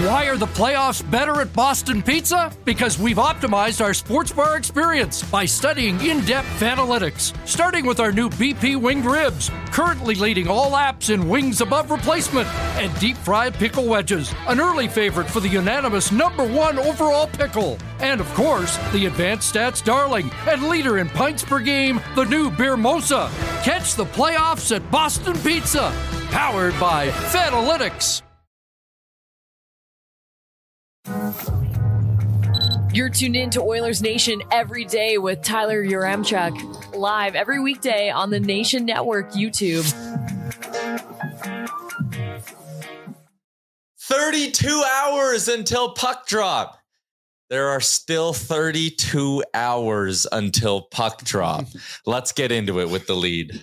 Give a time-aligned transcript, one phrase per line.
[0.00, 2.52] Why are the playoffs better at Boston Pizza?
[2.66, 8.12] Because we've optimized our sports bar experience by studying in depth analytics, starting with our
[8.12, 13.54] new BP winged ribs, currently leading all apps in wings above replacement, and deep fried
[13.54, 17.78] pickle wedges, an early favorite for the unanimous number one overall pickle.
[17.98, 22.50] And of course, the advanced stats darling and leader in pints per game, the new
[22.50, 23.30] Beer Mosa.
[23.64, 25.90] Catch the playoffs at Boston Pizza,
[26.30, 28.25] powered by Fanalytics.
[32.92, 38.30] You're tuned in to Oilers Nation every day with Tyler Yaremchuk, live every weekday on
[38.30, 39.84] the Nation Network YouTube.
[44.00, 46.78] 32 hours until puck drop.
[47.50, 51.66] There are still 32 hours until puck drop.
[52.04, 53.62] Let's get into it with the lead.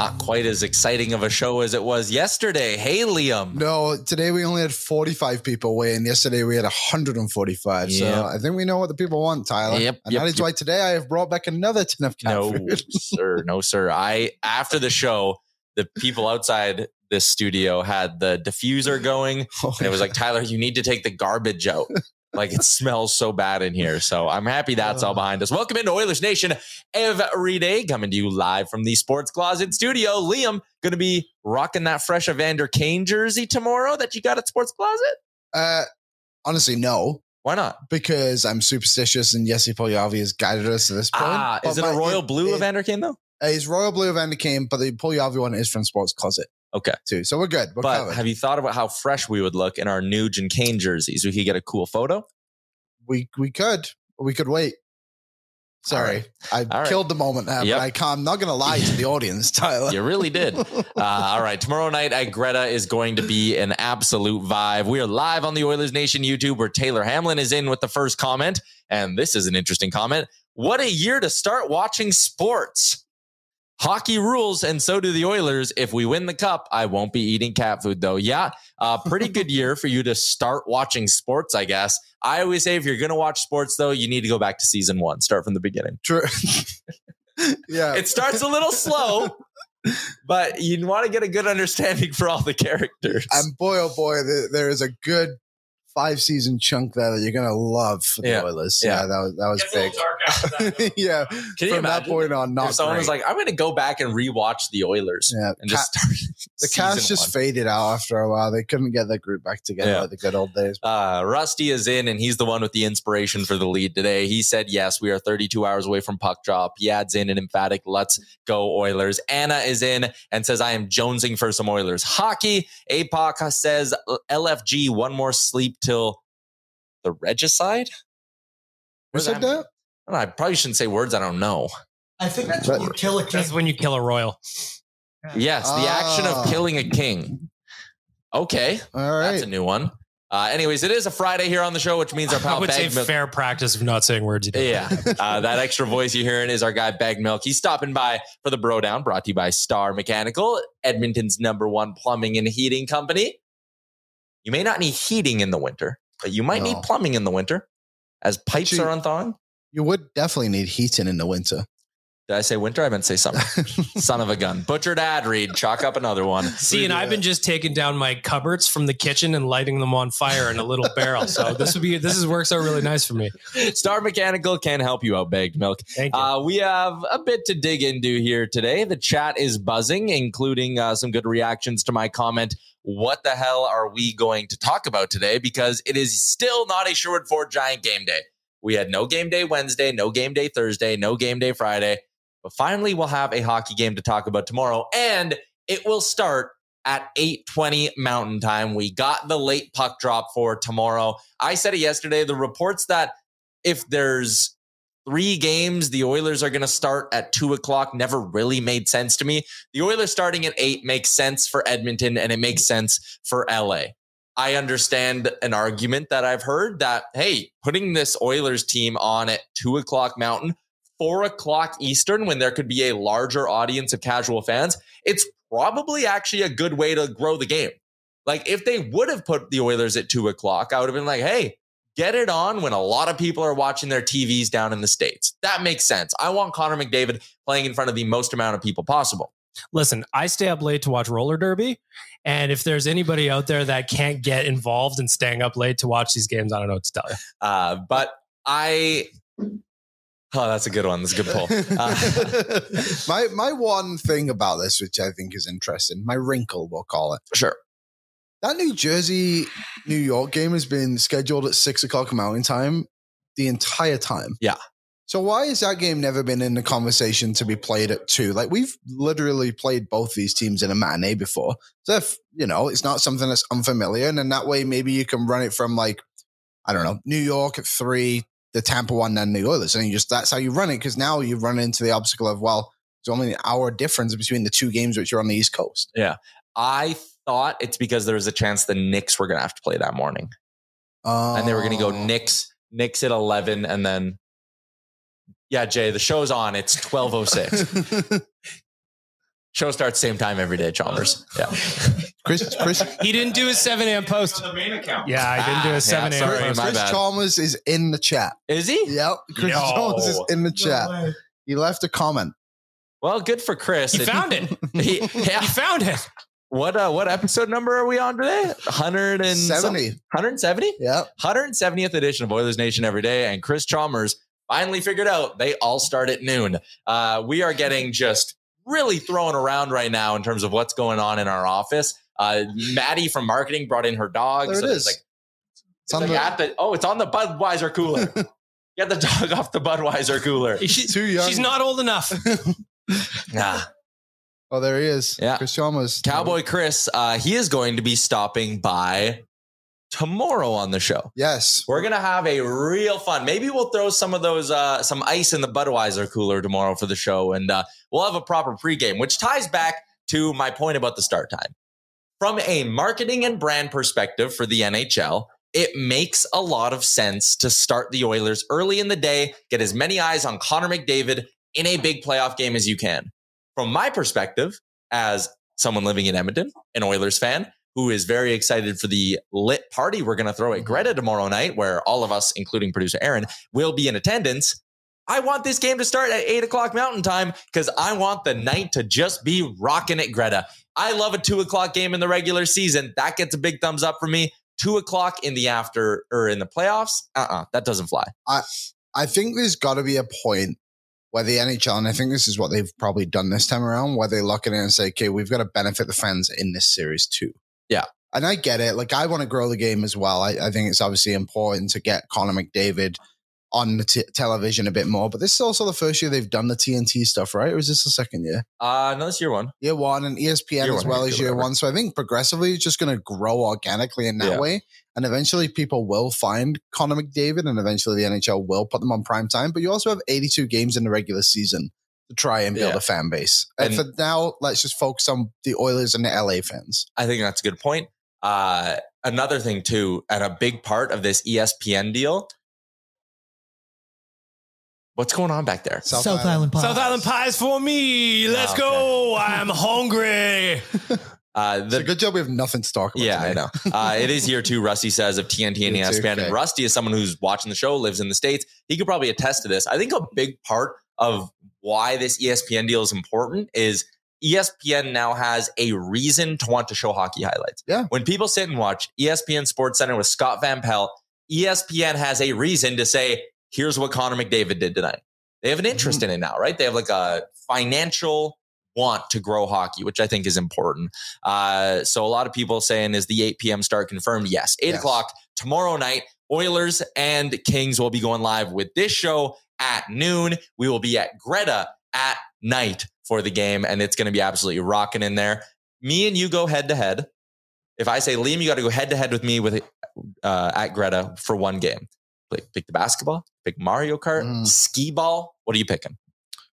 [0.00, 2.78] Not quite as exciting of a show as it was yesterday.
[2.78, 3.52] Hey, Liam.
[3.52, 6.06] No, today we only had 45 people weigh in.
[6.06, 7.90] Yesterday we had 145.
[7.90, 7.98] Yeah.
[7.98, 9.78] So I think we know what the people want, Tyler.
[9.78, 10.42] Yep, and yep, that is yep.
[10.42, 12.82] why today I have brought back another tin of cat No, food.
[12.92, 13.44] sir.
[13.46, 13.90] No, sir.
[13.90, 15.36] I after the show,
[15.76, 20.40] the people outside this studio had the diffuser going, oh and it was like, Tyler,
[20.40, 21.88] you need to take the garbage out.
[22.32, 23.98] Like it smells so bad in here.
[23.98, 25.50] So I'm happy that's all behind us.
[25.50, 26.52] Welcome into Oilers Nation
[26.94, 30.12] every day, coming to you live from the Sports Closet Studio.
[30.20, 34.46] Liam going to be rocking that fresh Evander Kane jersey tomorrow that you got at
[34.46, 35.16] Sports Closet.
[35.52, 35.84] Uh,
[36.44, 37.76] honestly, no, Why not?
[37.90, 41.24] because I'm superstitious and Jesse Puljujarvi has guided us to this point.
[41.26, 43.16] Ah, But is it a my- royal blue it- Evander Kane though?
[43.42, 46.92] Uh, It's royal blue Evander Kane, but the Puljujarvi one is from Sports Closet Okay.
[47.08, 47.24] too.
[47.24, 47.70] So we're good.
[47.74, 48.12] We're but covered.
[48.14, 51.24] have you thought about how fresh we would look in our Nuge and Kane jerseys?
[51.24, 52.24] We could get a cool photo.
[53.06, 53.88] we we could
[54.18, 54.74] we could wait.
[55.82, 56.88] Sorry, I All right.
[56.88, 57.80] killed the moment there, Yep.
[57.80, 58.18] I can't.
[58.18, 59.90] I'm not going to lie to the audience, Tyler.
[59.90, 60.54] You really did.
[60.54, 60.64] Uh,
[60.96, 61.58] all right.
[61.58, 64.84] Tomorrow night at Greta is going to be an absolute vibe.
[64.84, 67.88] We are live on the Oilers Nation YouTube where Taylor Hamlin is in with the
[67.88, 68.60] first comment.
[68.90, 70.28] And this is an interesting comment.
[70.52, 73.06] What a year to start watching sports.
[73.80, 75.72] Hockey rules, and so do the Oilers.
[75.74, 78.16] If we win the cup, I won't be eating cat food, though.
[78.16, 81.98] Yeah, uh, pretty good year for you to start watching sports, I guess.
[82.22, 84.58] I always say if you're going to watch sports, though, you need to go back
[84.58, 85.98] to season one, start from the beginning.
[86.04, 86.20] True.
[87.70, 89.30] yeah, It starts a little slow,
[90.26, 93.26] but you want to get a good understanding for all the characters.
[93.32, 95.30] and boy, oh boy, there, there is a good
[95.94, 98.44] five season chunk there that you're going to love for the Yeah.
[98.44, 98.80] Oilers.
[98.82, 99.00] Yeah.
[99.02, 100.92] Yeah, that was that was big.
[100.96, 101.24] yeah,
[101.58, 103.72] Can you from that point on, not if someone was like, I'm going to go
[103.72, 106.14] back and rewatch the Oilers Yeah, and just start,
[106.60, 107.42] The cast just one.
[107.42, 108.50] faded out after a while.
[108.52, 110.00] They couldn't get their group back together Yeah.
[110.02, 110.78] like the good old days.
[110.82, 114.26] Uh, Rusty is in, and he's the one with the inspiration for the lead today.
[114.26, 116.74] He said, Yes, we are 32 hours away from puck drop.
[116.78, 119.20] He adds in an emphatic, Let's go, Oilers.
[119.28, 122.68] Anna is in and says, I am jonesing for some Oilers hockey.
[122.90, 123.94] APOC says,
[124.30, 126.22] LFG, one more sleep till
[127.04, 127.88] the regicide.
[129.12, 129.44] Who said that?
[129.46, 129.64] I, don't
[130.12, 131.68] know, I probably shouldn't say words I don't know.
[132.18, 133.30] I think that's when you kill a king.
[133.32, 134.38] That's when you kill a royal.
[135.36, 136.42] Yes, the action Ah.
[136.42, 137.50] of killing a king.
[138.32, 139.32] Okay, All right.
[139.32, 139.90] that's a new one.
[140.32, 142.60] Uh, anyways, it is a Friday here on the show, which means our I pal
[142.60, 144.48] would say Baggedmilk- fair practice of not saying words.
[144.54, 144.88] Yeah,
[145.18, 147.40] uh, that extra voice you're hearing is our guy Baggedmilk.
[147.42, 151.68] He's stopping by for the Bro Down, brought to you by Star Mechanical, Edmonton's number
[151.68, 153.40] one plumbing and heating company.
[154.44, 157.30] You may not need heating in the winter, but you might need plumbing in the
[157.32, 157.68] winter,
[158.22, 159.34] as pipes Actually- are unthawing.
[159.72, 161.64] You would definitely need heating in the winter.
[162.30, 162.84] Did I say winter?
[162.84, 163.40] I meant to say summer.
[163.96, 164.60] Son of a gun.
[164.60, 165.56] Butchered ad read.
[165.56, 166.44] Chalk up another one.
[166.44, 169.92] See, and I've been just taking down my cupboards from the kitchen and lighting them
[169.94, 171.26] on fire in a little barrel.
[171.26, 173.30] So this would be this is works out really nice for me.
[173.74, 175.80] Star Mechanical can help you out, Baggedmilk.
[175.96, 176.20] Thank you.
[176.20, 178.84] Uh, we have a bit to dig into here today.
[178.84, 182.54] The chat is buzzing, including uh, some good reactions to my comment.
[182.82, 185.38] What the hell are we going to talk about today?
[185.40, 188.20] Because it is still not a Sherwood Ford Giant game day.
[188.62, 191.98] We had no game day Wednesday, no game day Thursday, no game day Friday.
[192.42, 195.36] But finally, we'll have a hockey game to talk about tomorrow, and
[195.68, 196.50] it will start
[196.84, 198.74] at 8:20 Mountain Time.
[198.74, 201.16] We got the late puck drop for tomorrow.
[201.38, 202.24] I said it yesterday.
[202.24, 203.12] The reports that
[203.64, 204.56] if there's
[205.08, 209.16] three games, the Oilers are going to start at two o'clock never really made sense
[209.18, 209.42] to me.
[209.72, 213.82] The Oilers starting at eight makes sense for Edmonton, and it makes sense for LA.
[214.36, 219.40] I understand an argument that I've heard that hey, putting this Oilers team on at
[219.54, 220.54] two o'clock Mountain
[221.00, 226.06] four o'clock Eastern when there could be a larger audience of casual fans, it's probably
[226.06, 227.70] actually a good way to grow the game.
[228.26, 231.06] Like if they would have put the Oilers at two o'clock, I would have been
[231.06, 231.56] like, hey,
[231.96, 234.88] get it on when a lot of people are watching their TVs down in the
[234.88, 235.34] States.
[235.42, 236.12] That makes sense.
[236.20, 239.32] I want Connor McDavid playing in front of the most amount of people possible.
[239.72, 241.80] Listen, I stay up late to watch roller derby,
[242.24, 245.88] and if there's anybody out there that can't get involved in staying up late to
[245.88, 247.16] watch these games, I don't know what to tell you.
[247.40, 248.12] Uh, but
[248.46, 249.08] I.
[250.34, 251.02] Oh, that's a good one.
[251.02, 251.48] That's a good pull.
[251.78, 252.60] Uh,
[253.08, 257.14] my my one thing about this, which I think is interesting, my wrinkle, we'll call
[257.14, 257.20] it.
[257.34, 257.56] sure.
[258.42, 259.44] That New Jersey
[259.86, 262.86] New York game has been scheduled at six o'clock Mountain Time
[263.36, 264.36] the entire time.
[264.40, 264.56] Yeah.
[265.06, 268.32] So why has that game never been in the conversation to be played at two?
[268.32, 271.56] Like we've literally played both these teams in a matinee before.
[271.82, 275.04] So if you know, it's not something that's unfamiliar, and then that way maybe you
[275.04, 276.00] can run it from like
[276.64, 279.92] I don't know, New York at three, the Tampa one, then the Oilers, and you
[279.92, 280.78] just that's how you run it.
[280.78, 282.72] Because now you run into the obstacle of well,
[283.04, 285.90] there's only an hour difference between the two games which are on the East Coast.
[285.94, 286.16] Yeah,
[286.56, 289.62] I thought it's because there was a chance the Knicks were going to have to
[289.62, 290.30] play that morning.
[291.04, 293.64] Uh, and they were going to go Knicks, Knicks at 11.
[293.64, 294.18] And then,
[295.48, 296.54] yeah, Jay, the show's on.
[296.54, 298.26] It's 1206.
[299.52, 301.26] Show starts same time every day, Chalmers.
[301.38, 301.46] Yeah.
[302.26, 304.04] Chris, Chris, He didn't do his 7 a.m.
[304.04, 304.42] post.
[304.42, 305.08] the main account.
[305.08, 306.28] Yeah, I didn't do Ah, his 7 yeah, a.m.
[306.28, 306.56] sorry, post.
[306.58, 306.90] my Chris bad.
[306.90, 308.34] Chalmers is in the chat.
[308.48, 308.84] Is he?
[308.94, 309.60] Yep, Chris No.
[309.60, 310.88] Chalmers is in the chat.
[311.46, 312.34] He left a comment.
[313.02, 313.92] Well, good for Chris.
[313.92, 314.56] He found it.
[314.74, 315.40] He, yeah.
[315.40, 316.08] He found it.
[316.50, 318.42] What uh, what episode number are we on today?
[318.64, 319.88] 100 and some- 70.
[320.12, 320.74] 170?
[320.80, 321.08] Yep.
[321.22, 324.16] 170th edition of Oilers Nation every day, and Chris Chalmers
[324.48, 326.58] finally figured out they all start at noon.
[326.86, 328.34] Uh, we are getting just
[328.70, 331.94] really thrown around right now in terms of what's going on in our office.
[332.18, 332.44] Uh,
[332.74, 334.48] Maddie from marketing brought in her dog.
[334.48, 334.86] There it there's is.
[334.86, 338.06] Like, It's it's on like the- at the, oh, it's on the Budweiser cooler.
[338.76, 340.58] Get the dog off the Budweiser cooler.
[340.58, 341.28] She- Too young.
[341.28, 342.12] She's not old enough.
[343.32, 343.60] nah.
[344.50, 345.16] Oh, there he is.
[345.22, 345.36] Yeah.
[345.38, 346.02] Chris Chalmers.
[346.02, 349.22] Cowboy Chris, uh, he is going to be stopping by
[349.92, 351.12] tomorrow on the show.
[351.16, 351.64] Yes.
[351.68, 353.24] We're gonna have a real fun.
[353.24, 356.86] Maybe we'll throw some of those uh, some ice in the Budweiser cooler tomorrow for
[356.86, 360.76] the show, and uh, we'll have a proper pregame, which ties back to my point
[360.76, 361.54] about the start time.
[362.18, 367.34] From a marketing and brand perspective for the NHL, it makes a lot of sense
[367.36, 371.26] to start the Oilers early in the day, get as many eyes on Connor McDavid
[371.54, 373.10] in a big playoff game as you can.
[373.56, 378.78] From my perspective, as someone living in Edmonton, an Oilers fan, who is very excited
[378.78, 380.66] for the lit party we're going to throw at mm-hmm.
[380.66, 384.60] Greta tomorrow night, where all of us, including producer Aaron, will be in attendance.
[385.10, 388.32] I want this game to start at eight o'clock Mountain Time because I want the
[388.32, 390.46] night to just be rocking at Greta.
[390.76, 392.94] I love a two o'clock game in the regular season.
[392.96, 394.30] That gets a big thumbs up for me.
[394.56, 398.04] Two o'clock in the after or in the playoffs, uh uh that doesn't fly.
[398.94, 400.58] I think there's got to be a point
[401.10, 403.96] where the NHL, and I think this is what they've probably done this time around,
[403.96, 406.52] where they look at it and say, okay, we've got to benefit the fans in
[406.52, 407.32] this series too.
[407.68, 407.84] Yeah.
[408.12, 408.74] And I get it.
[408.74, 410.22] Like, I want to grow the game as well.
[410.22, 412.96] I, I think it's obviously important to get Connor McDavid
[413.52, 415.10] on the t- television a bit more.
[415.10, 417.52] But this is also the first year they've done the TNT stuff, right?
[417.52, 418.44] Or is this the second year?
[418.60, 419.50] Uh, no, it's year one.
[419.60, 421.42] Year one and ESPN Year as well as year whatever.
[421.42, 421.54] one.
[421.56, 424.38] So I think progressively it's just going to grow organically in that Yeah.
[424.38, 424.62] way.
[424.96, 429.02] And eventually people will find Connor McDavid and eventually the NHL will put them on
[429.02, 429.50] prime time.
[429.50, 431.70] But you also have 82 games in the regular season
[432.08, 432.76] to try and build Yeah.
[432.78, 433.46] a fan base.
[433.58, 436.86] And, And- for now, let's just focus on the Oilers and the LA fans.
[436.96, 437.88] I think that's a good point.
[438.22, 442.28] Uh, another thing too, and a big part of this ESPN deal.
[445.00, 445.80] What's going on back there?
[445.82, 446.60] South, South, Island Pies.
[446.60, 448.28] South Island pies for me.
[448.28, 448.60] Let's Okay.
[448.60, 449.16] go.
[449.18, 450.60] I'm hungry.
[451.34, 453.02] Uh, It's a good job we have nothing to talk about.
[453.04, 453.48] yeah, I know.
[453.72, 454.60] Uh, it is year two.
[454.60, 456.24] Rusty says of TNT and Year two, ESPN, okay.
[456.24, 458.44] and Rusty is someone who's watching the show, lives in the states.
[458.68, 459.66] He could probably attest to this.
[459.66, 461.30] I think a big part of
[461.62, 463.86] why this ESPN deal is important is
[464.22, 467.64] ESPN now has a reason to want to show hockey highlights.
[467.66, 467.84] Yeah.
[467.88, 470.90] When people sit and watch ESPN Sports Center with Scott Van Pelt,
[471.32, 475.00] ESPN has a reason to say, here's what Connor McDavid did tonight.
[475.42, 476.56] They have an interest in it now, right?
[476.56, 478.38] They have like a financial
[478.76, 480.90] want to grow hockey, which I think is important.
[481.22, 483.62] Uh, so a lot of people saying, is the 8 p.m.
[483.62, 484.28] start confirmed?
[484.28, 484.56] Yes.
[484.62, 484.78] 8 Yes.
[484.78, 486.02] o'clock tomorrow night.
[486.32, 490.34] Oilers and Kings will be going live with this show at noon.
[490.58, 494.20] We will be at Greta at night for the game, and it's going to be
[494.20, 495.42] absolutely rocking in there.
[495.82, 497.06] Me and you go head to head.
[497.78, 499.64] If I say, Liam, you got to go head to head with me with
[500.22, 501.88] uh, at Greta for one game.
[502.30, 504.46] Like, pick the basketball, pick Mario Kart, Mm.
[504.46, 505.34] skee ball.
[505.44, 505.96] What are you picking?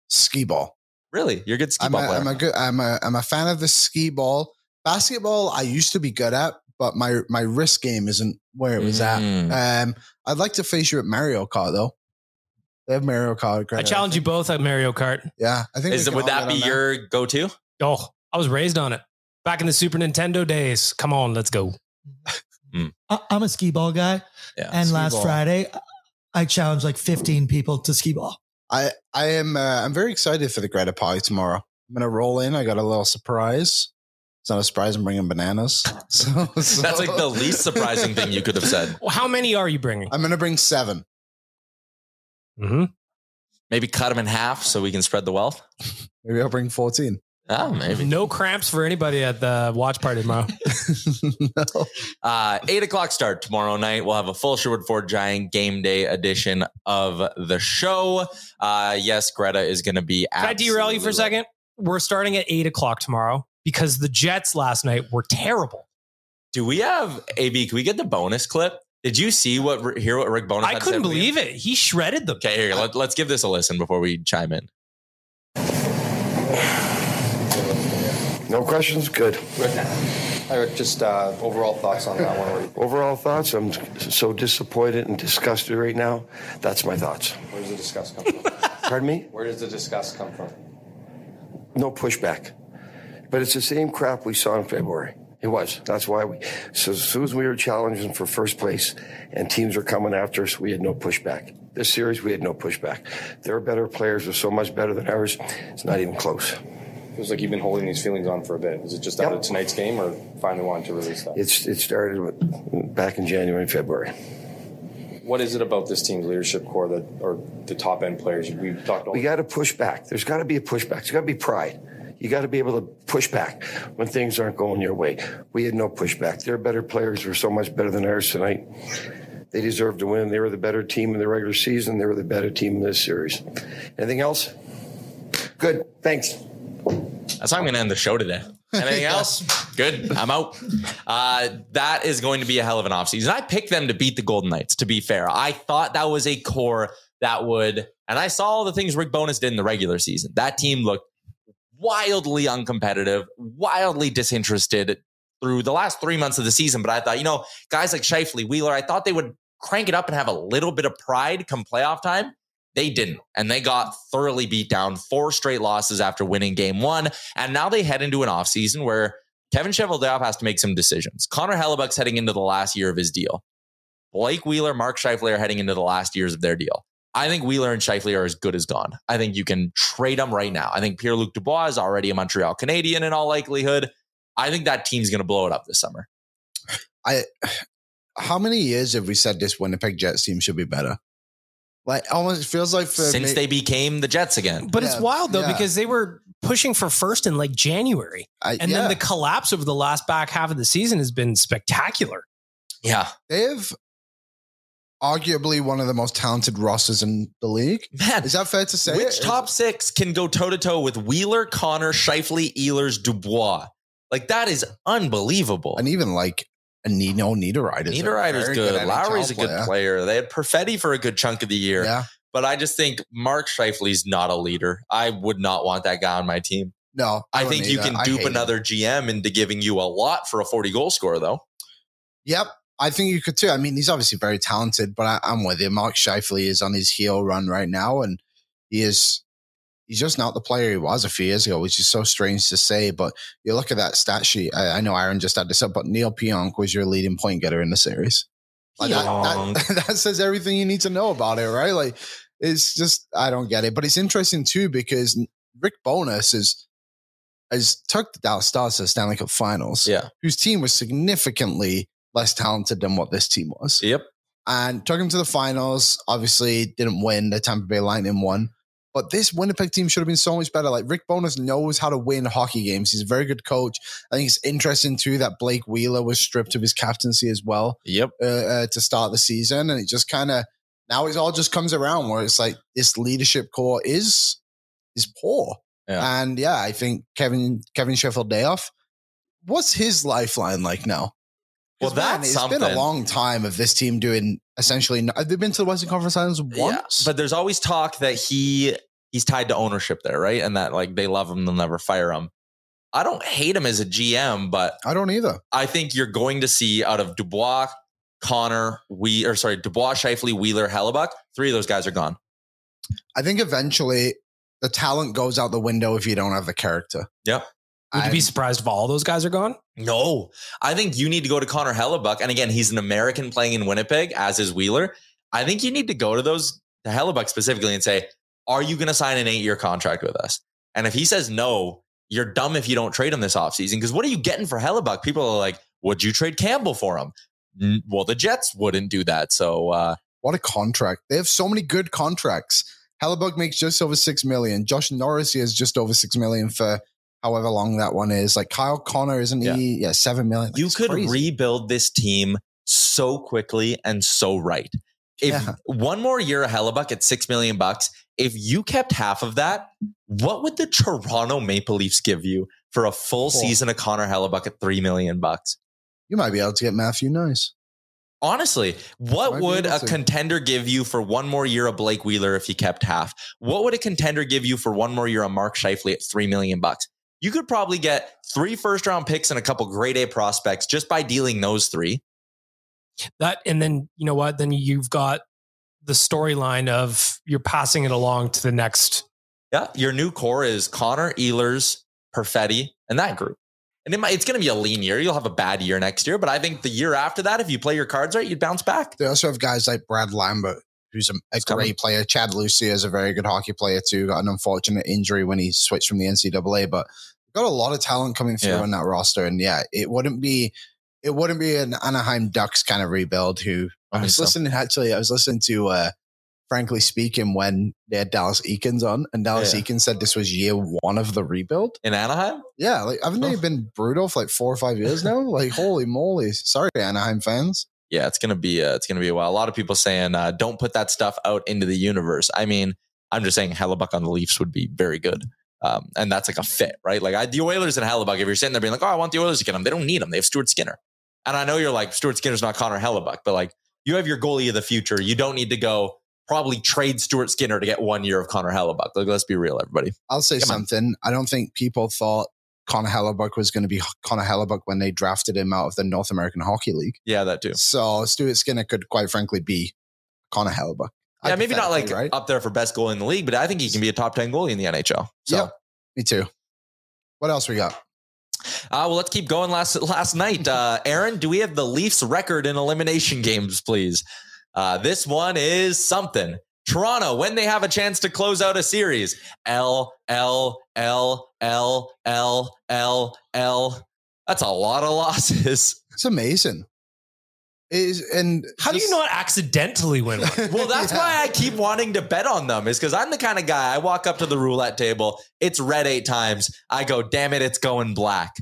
[0.09, 0.77] Ski ball.
[1.13, 1.43] Really?
[1.45, 2.19] You're a good skee I'm ball a, player.
[2.19, 2.53] I'm a good.
[2.55, 2.99] I'm a.
[3.01, 4.53] I'm a fan of the ski ball.
[4.85, 8.83] Basketball, I used to be good at, but my my wrist game isn't where it
[8.83, 9.51] was Mm.
[9.51, 9.83] at.
[9.83, 11.95] Um, I'd like to face you at Mario Kart though.
[12.87, 13.71] They have Mario Kart.
[13.73, 15.29] I challenge you both at Mario Kart.
[15.37, 15.93] Yeah, I think.
[15.93, 17.49] Is it, would that be on your go-to?
[17.81, 19.01] Oh, I was raised on it.
[19.43, 20.93] Back in the Super Nintendo days.
[20.93, 21.73] Come on, let's go.
[23.09, 24.21] I- I'm a skee ball guy.
[24.57, 24.69] Yeah.
[24.73, 25.23] and last ball.
[25.23, 25.69] Friday,
[26.37, 28.37] I challenge like 15 people to skee ball.
[28.69, 29.57] I I am.
[29.57, 31.55] Uh, I'm very excited for the Greta party tomorrow.
[31.89, 32.53] I'm gonna roll in.
[32.53, 33.89] I got a little surprise.
[34.43, 34.95] It's not a surprise.
[34.95, 35.83] I'm bringing bananas.
[36.09, 38.97] So, so- That's like the least surprising thing you could have said.
[39.01, 40.09] Well, how many are you bringing?
[40.11, 41.03] I'm gonna bring seven.
[42.61, 42.85] Mm-hmm.
[43.71, 45.61] Maybe cut them in half so we can spread the wealth.
[46.23, 47.19] Maybe I'll bring fourteen.
[47.49, 48.03] Oh, maybe.
[48.03, 50.47] No cramps for anybody at the watch party tomorrow.
[51.39, 51.85] no.
[52.21, 54.03] Uh, eight o'clock start tomorrow night.
[54.03, 58.27] We'll have a full Sherwood Ford Giant game day edition of the show.
[58.59, 60.27] Uh, yes, Greta is going to be.
[60.33, 61.45] Can I derail you for a second?
[61.77, 65.87] We're starting at eight o'clock tomorrow because the Jets last night were terrible.
[66.51, 67.67] Do we have AB?
[67.67, 68.73] Can we get the Bowness clip?
[69.03, 70.67] Did you see what hear what Rick Bowness?
[70.67, 71.55] I couldn't believe it.
[71.55, 72.37] He shredded them.
[72.37, 74.67] Okay, here let, let's give this a listen before we chime in.
[78.49, 79.09] No questions?
[79.09, 79.37] Good.
[80.49, 82.71] Eric, just uh, overall thoughts on that one.
[82.77, 83.53] Overall thoughts?
[83.53, 86.25] I'm so disappointed and disgusted right now.
[86.61, 87.31] That's my thoughts.
[87.31, 88.43] Where does the disgust come from?
[88.83, 89.25] Pardon me?
[89.31, 90.49] Where does the disgust come from?
[91.75, 92.51] No pushback.
[93.29, 95.15] But it's the same crap we saw in February.
[95.41, 95.81] It was.
[95.85, 96.39] That's why we.
[96.71, 98.95] So as soon as we were challenging for first place
[99.31, 101.53] and teams were coming after us, we had no pushback.
[101.73, 103.01] This series, we had no pushback.
[103.43, 105.37] Their better players are so much better than ours.
[105.69, 106.55] It's not even close.
[107.17, 108.79] Feels like you've been holding these feelings on for a bit.
[108.81, 109.39] Is it just out Yep.
[109.39, 111.35] of tonight's game, or finally wanting to release that?
[111.35, 114.11] It's it started with, back in January and February.
[115.23, 118.51] What is it about this team's leadership core that, or the top end players?
[118.51, 119.11] We've talked.
[119.11, 120.05] We got to push back.
[120.05, 120.89] There's got to be a pushback.
[120.89, 121.79] There's got to be pride.
[122.19, 123.63] You got to be able to push back
[123.95, 125.17] when things aren't going your way.
[125.53, 126.43] We had no pushback.
[126.43, 128.67] Their better players were so much better than ours tonight.
[129.49, 130.29] They deserved to win.
[130.29, 131.97] They were the better team in the regular season.
[131.97, 133.41] They were the better team in this series.
[133.97, 134.53] Anything else?
[135.57, 135.85] Good.
[136.03, 136.35] Thanks.
[136.89, 138.41] That's how I'm going to end the show today.
[138.73, 139.41] Anything else?
[139.75, 140.11] Good.
[140.11, 140.61] I'm out.
[141.05, 143.29] Uh, that is going to be a hell of an offseason.
[143.29, 145.29] I picked them to beat the Golden Knights, to be fair.
[145.29, 146.91] I thought that was a core
[147.21, 150.31] that would, and I saw all the things Rick Bowness did in the regular season.
[150.35, 151.09] That team looked
[151.79, 154.97] wildly uncompetitive, wildly disinterested
[155.41, 156.81] through the last three months of the season.
[156.81, 159.95] But I thought, you know, guys like Scheifele, Wheeler, I thought they would crank it
[159.95, 162.33] up and have a little bit of pride come playoff time.
[162.77, 163.21] They didn't.
[163.35, 167.07] And they got thoroughly beat down, four straight losses after winning game one.
[167.35, 169.15] And now they head into an offseason where
[169.51, 171.25] Kevin Cheveldayoff has to make some decisions.
[171.25, 173.43] Connor Hellebuyck's heading into the last year of his deal.
[174.13, 176.85] Blake Wheeler, Mark Scheifele are heading into the last years of their deal.
[177.15, 178.91] I think Wheeler and Scheifele are as good as gone.
[179.09, 180.69] I think you can trade them right now.
[180.71, 183.89] I think Pierre Luc Dubois is already a Montreal Canadian in all likelihood.
[184.37, 186.07] I think that team's going to blow it up this summer.
[187.03, 187.23] I.
[188.19, 190.97] How many years have we said this Winnipeg Jets team should be better?
[191.87, 194.67] Like almost it feels like for since me- they became the Jets again.
[194.67, 195.53] But it's wild though yeah.
[195.53, 198.79] because they were pushing for first in like January, I- and yeah.
[198.79, 202.25] then the collapse over the last back half of the season has been spectacular.
[202.83, 203.71] Yeah, they have
[205.01, 207.85] arguably one of the most talented rosters in the league.
[207.93, 208.23] man.
[208.23, 208.97] Is that fair to say?
[208.97, 213.67] Which top six can go toe to toe with Wheeler, Connor, Scheifele, Ehlers, Dubois?
[214.11, 215.77] Like that is unbelievable.
[215.77, 216.45] and even like
[216.89, 217.87] a Nino Niederreiter.
[217.87, 218.87] Niederreiter's good.
[218.87, 220.05] Lowry's a good player.
[220.05, 221.83] They had Perfetti for a good chunk of the year.
[221.83, 222.03] Yeah.
[222.33, 224.81] But I just think Mark Scheifele's not a leader.
[224.91, 226.73] I would not want that guy on my team.
[226.93, 227.85] No, I, don't think you that.
[227.85, 231.19] can I dupe another GM into giving you a lot for a 40 goal score,
[231.19, 231.39] though.
[232.25, 232.47] Yep.
[232.79, 233.49] I think you could too.
[233.49, 235.69] I mean, he's obviously very talented, but I, I'm with you.
[235.69, 238.19] Mark Scheifele is on his heel run right now, and
[238.69, 239.23] he is
[239.87, 242.47] he's just not the player he was a few years ago, which is so strange
[242.49, 242.91] to say.
[242.91, 243.13] But
[243.43, 244.53] you look at that stat sheet.
[244.55, 247.41] I, I know Aaron just had this up, but Neal Pionk was your leading point
[247.41, 248.25] getter in the series.
[248.79, 251.71] Like that, that, that says everything you need to know about it, right?
[251.71, 251.95] Like
[252.39, 255.19] it's just I don't get it, but it's interesting too because
[255.59, 256.67] Rick Bowness is
[257.51, 260.09] has took the Dallas Stars to the Stanley Cup Finals, Yeah.
[260.21, 264.01] whose team was significantly less talented than what this team was, Yep.
[264.47, 266.03] and took him to the finals.
[266.07, 267.29] Obviously, didn't win.
[267.29, 268.49] The Tampa Bay Lightning won.
[268.93, 270.69] But this Winnipeg team should have been so much better.
[270.69, 272.91] Like Rick Bowness knows how to win hockey games.
[272.91, 273.77] He's a very good coach.
[274.11, 277.77] I think it's interesting too that Blake Wheeler was stripped of his captaincy as well
[277.85, 278.09] Yep.
[278.21, 280.45] uh, uh, to start the season, and it just kind of
[280.89, 284.37] now it all just comes around where it's like this leadership core is
[284.95, 286.21] is poor, Yeah.
[286.21, 288.69] and yeah, I think Kevin Kevin Cheveldayoff.
[289.45, 291.11] What's his lifeline like now?
[291.81, 292.59] Well, man, that's it's something.
[292.59, 295.01] been a long time of this team doing essentially.
[295.01, 297.01] no- Have they been to the Western Conference Finals once?
[297.01, 298.75] Yeah, but there's always talk that he
[299.11, 300.41] he's tied to ownership there, right?
[300.41, 302.29] And that like they love him, they'll never fire him.
[302.93, 305.39] I don't hate him as a GM, but I don't either.
[305.51, 307.67] I think you're going to see out of Dubois,
[308.21, 312.15] Connor, we or sorry, Dubois, Scheifele, Wheeler, Hellebuyck, three of those guys are gone.
[313.15, 314.15] I think eventually
[314.61, 317.07] the talent goes out the window if you don't have the character.
[317.25, 317.41] Yeah.
[317.93, 319.55] Would you be surprised if all those guys are gone?
[319.77, 322.17] No, I think you need to go to Connor Hellebuyck.
[322.21, 324.93] And again, he's an American playing in Winnipeg, as is Wheeler.
[325.31, 328.07] I think you need to go to those to Hellebuyck specifically and say,
[328.47, 330.41] Are you going to sign an eight year contract with us?
[330.75, 333.75] And if he says no, you're dumb if you don't trade him this offseason.
[333.75, 335.01] Because what are you getting for Hellebuyck?
[335.01, 337.81] People are like, Would you trade Campbell for him?
[337.87, 339.31] Well, the Jets wouldn't do that.
[339.31, 341.03] So uh, What a contract.
[341.09, 342.63] They have so many good contracts.
[343.01, 344.65] Hellebuyck makes just over six million.
[344.65, 346.79] Josh Norris has just over six million for
[347.27, 348.35] however long that one is.
[348.35, 349.79] Like Kyle Connor, isn't he?
[349.81, 350.51] Yeah, seven million.
[350.53, 351.09] Like, you could crazy.
[351.11, 354.69] rebuild this team so quickly and so right.
[355.21, 355.55] If Yeah.
[355.65, 359.67] one more year of Hellebuyck at six million bucks, if you kept half of that,
[360.05, 363.41] what would the Toronto Maple Leafs give you for a full Cool.
[363.41, 365.57] season of Connor Hellebuyck at three million bucks?
[366.09, 367.49] You might be able to get Matthew Knies.
[368.21, 372.49] Honestly, what would a contender give you for one more year of Blake Wheeler if
[372.49, 373.13] you kept half?
[373.37, 376.25] What would a contender give you for one more year of Mark Scheifele at three
[376.25, 376.87] million bucks?
[377.21, 380.87] You could probably get three first round picks and a couple grade A prospects just
[380.87, 382.01] by dealing those three.
[383.19, 384.37] That and then you know what?
[384.37, 385.21] Then you've got
[385.83, 389.03] the storyline of you're passing it along to the next.
[389.51, 391.83] Yeah, your new core is Connor, Ehlers,
[392.15, 393.37] Perfetti, and that group.
[393.85, 394.99] And it might, it's going to be a lean year.
[394.99, 397.49] You'll have a bad year next year, but I think the year after that, if
[397.49, 398.97] you play your cards right, you'd bounce back.
[398.97, 400.61] They also have guys like Brad Lambert,
[400.93, 402.03] who's a, a great player.
[402.03, 404.07] Chaz Lucius is a very good hockey player too.
[404.07, 406.87] Got an unfortunate injury when he switched from the NCAA, but
[407.35, 408.63] got a lot of talent coming through Yeah.
[408.63, 409.25] in that roster.
[409.25, 410.53] And yeah, it wouldn't be
[411.03, 413.39] it wouldn't be an Anaheim Ducks kind of rebuild.
[413.41, 415.91] Who I was listening actually, I was listening to uh
[416.49, 419.59] frankly speaking when they had Dallas Eakins on, and Dallas Yeah.
[419.61, 421.77] Eakins said this was year one of the rebuild.
[421.83, 425.19] In Anaheim, Yeah, like haven't they been brutal for like four or five years now?
[425.19, 426.31] Like holy moly!
[426.31, 427.67] Sorry, Anaheim fans.
[427.89, 429.29] Yeah, it's gonna be uh, it's gonna be a while.
[429.29, 432.29] A lot of people saying uh, don't put that stuff out into the universe.
[432.35, 432.75] I mean,
[433.11, 435.23] I'm just saying Hellebuyck on the Leafs would be very good,
[435.61, 437.01] um, and that's like a fit, right?
[437.01, 438.19] Like I, the Oilers and Hellebuyck.
[438.19, 439.69] If you're sitting there being like, oh, I want the Oilers to get him, they
[439.69, 440.09] don't need him.
[440.09, 440.77] They have Stuart Skinner,
[441.25, 443.53] and I know you're like Stuart Skinner's not Connor Hellebuyck, but like
[443.85, 445.01] you have your goalie of the future.
[445.01, 445.97] You don't need to go
[446.27, 448.89] probably trade Stuart Skinner to get one year of Connor Hellebuyck.
[448.95, 449.93] Like let's be real, everybody.
[450.09, 450.65] I'll say Come on.
[450.67, 450.95] something.
[451.05, 452.27] I don't think people thought
[452.67, 455.83] Connor Hellebuyck was going to be Connor Hellebuyck when they drafted him out of the
[455.83, 456.95] North American Hockey League.
[457.05, 457.53] Yeah, that too.
[457.55, 459.73] So Stuart Skinner could quite frankly be
[460.31, 460.89] Connor Hellebuyck.
[461.25, 462.09] Yeah, maybe not like right?
[462.13, 463.93] up there for best goalie in the league, but I think he can be a
[463.93, 465.07] top ten goalie in the NHL.
[465.25, 465.35] So.
[465.35, 465.51] Yep.
[465.95, 466.25] Me too.
[467.19, 467.73] What else we got?
[468.69, 469.49] Uh, well, let's keep going.
[469.49, 474.03] Last last night, uh, Aaron, do we have the Leafs record in elimination games, please?
[474.53, 476.37] Uh, this one is something.
[476.67, 481.91] Toronto, when they have a chance to close out a series, L L L L
[482.05, 483.87] L L L.
[484.27, 485.83] That's a lot of losses.
[485.97, 486.63] It's amazing.
[487.71, 490.51] Is and How do you not accidentally win one?
[490.51, 493.39] Well, that's why I keep wanting to bet on them, is because I'm the kind
[493.39, 496.55] of guy I walk up to the roulette table, it's red eight times.
[496.69, 498.35] I go, damn it, it's going black.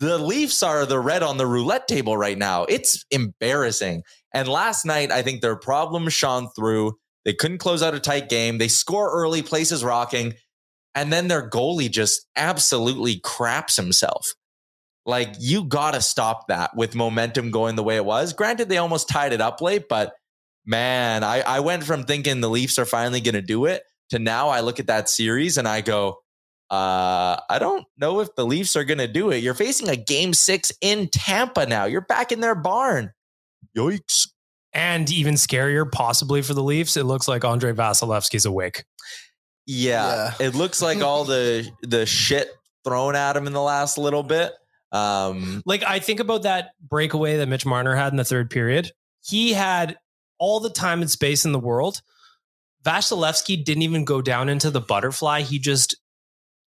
[0.00, 2.64] The Leafs are the red on the roulette table right now.
[2.64, 4.02] It's embarrassing.
[4.34, 6.98] And last night, I think their problems shone through.
[7.24, 8.58] They couldn't close out a tight game.
[8.58, 10.34] They score early, places rocking,
[10.96, 14.32] and then their goalie just absolutely craps himself.
[15.04, 18.32] Like you got to stop that with momentum going the way it was.
[18.32, 20.14] Granted, they almost tied it up late, but
[20.64, 24.18] man, I, I went from thinking the Leafs are finally going to do it to
[24.18, 26.18] now I look at that series and I go,
[26.70, 29.38] uh, I don't know if the Leafs are going to do it.
[29.38, 31.84] You're facing a game six in Tampa now.
[31.84, 33.12] You're back in their barn.
[33.76, 34.28] Yikes.
[34.72, 38.84] And even scarier, possibly for the Leafs, it looks like Andrei Vasilevskiy's awake.
[39.66, 42.48] Yeah, it looks like all the the shit
[42.84, 44.52] thrown at him in the last little bit.
[44.92, 48.92] Um, Like I think about that breakaway that Mitch Marner had in the third period.
[49.24, 49.98] He had
[50.38, 52.00] all the time and space in the world.
[52.84, 55.40] Vasilevskiy didn't even go down into the butterfly.
[55.40, 55.96] He just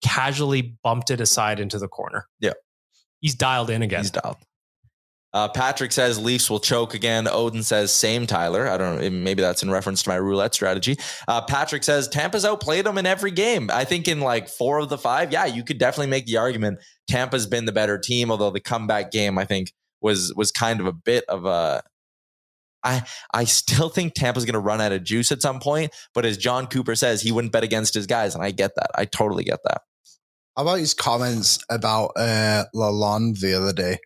[0.04, 2.26] casually bumped it aside into the corner.
[2.40, 2.52] Yeah.
[3.20, 4.00] He's dialed in again.
[4.00, 4.36] He's dialed.
[5.34, 7.26] Uh, Patrick says Leafs will choke again.
[7.26, 8.68] Odin says same Tyler.
[8.68, 9.10] I don't know.
[9.10, 10.98] Maybe that's in reference to my roulette strategy.
[11.26, 13.70] Uh, Patrick says Tampa's outplayed them in every game.
[13.72, 16.80] I think in like four of the five, yeah, you could definitely make the argument
[17.08, 18.30] Tampa's been the better team.
[18.30, 21.82] Although the comeback game, I think, was was kind of a bit of a.
[22.84, 25.92] I I still think Tampa's going to run out of juice at some point.
[26.14, 28.90] But as Jon Cooper says, he wouldn't bet against his guys, and I get that.
[28.94, 29.82] I totally get that.
[30.56, 33.98] How about his comments about uh, Lalonde the other day?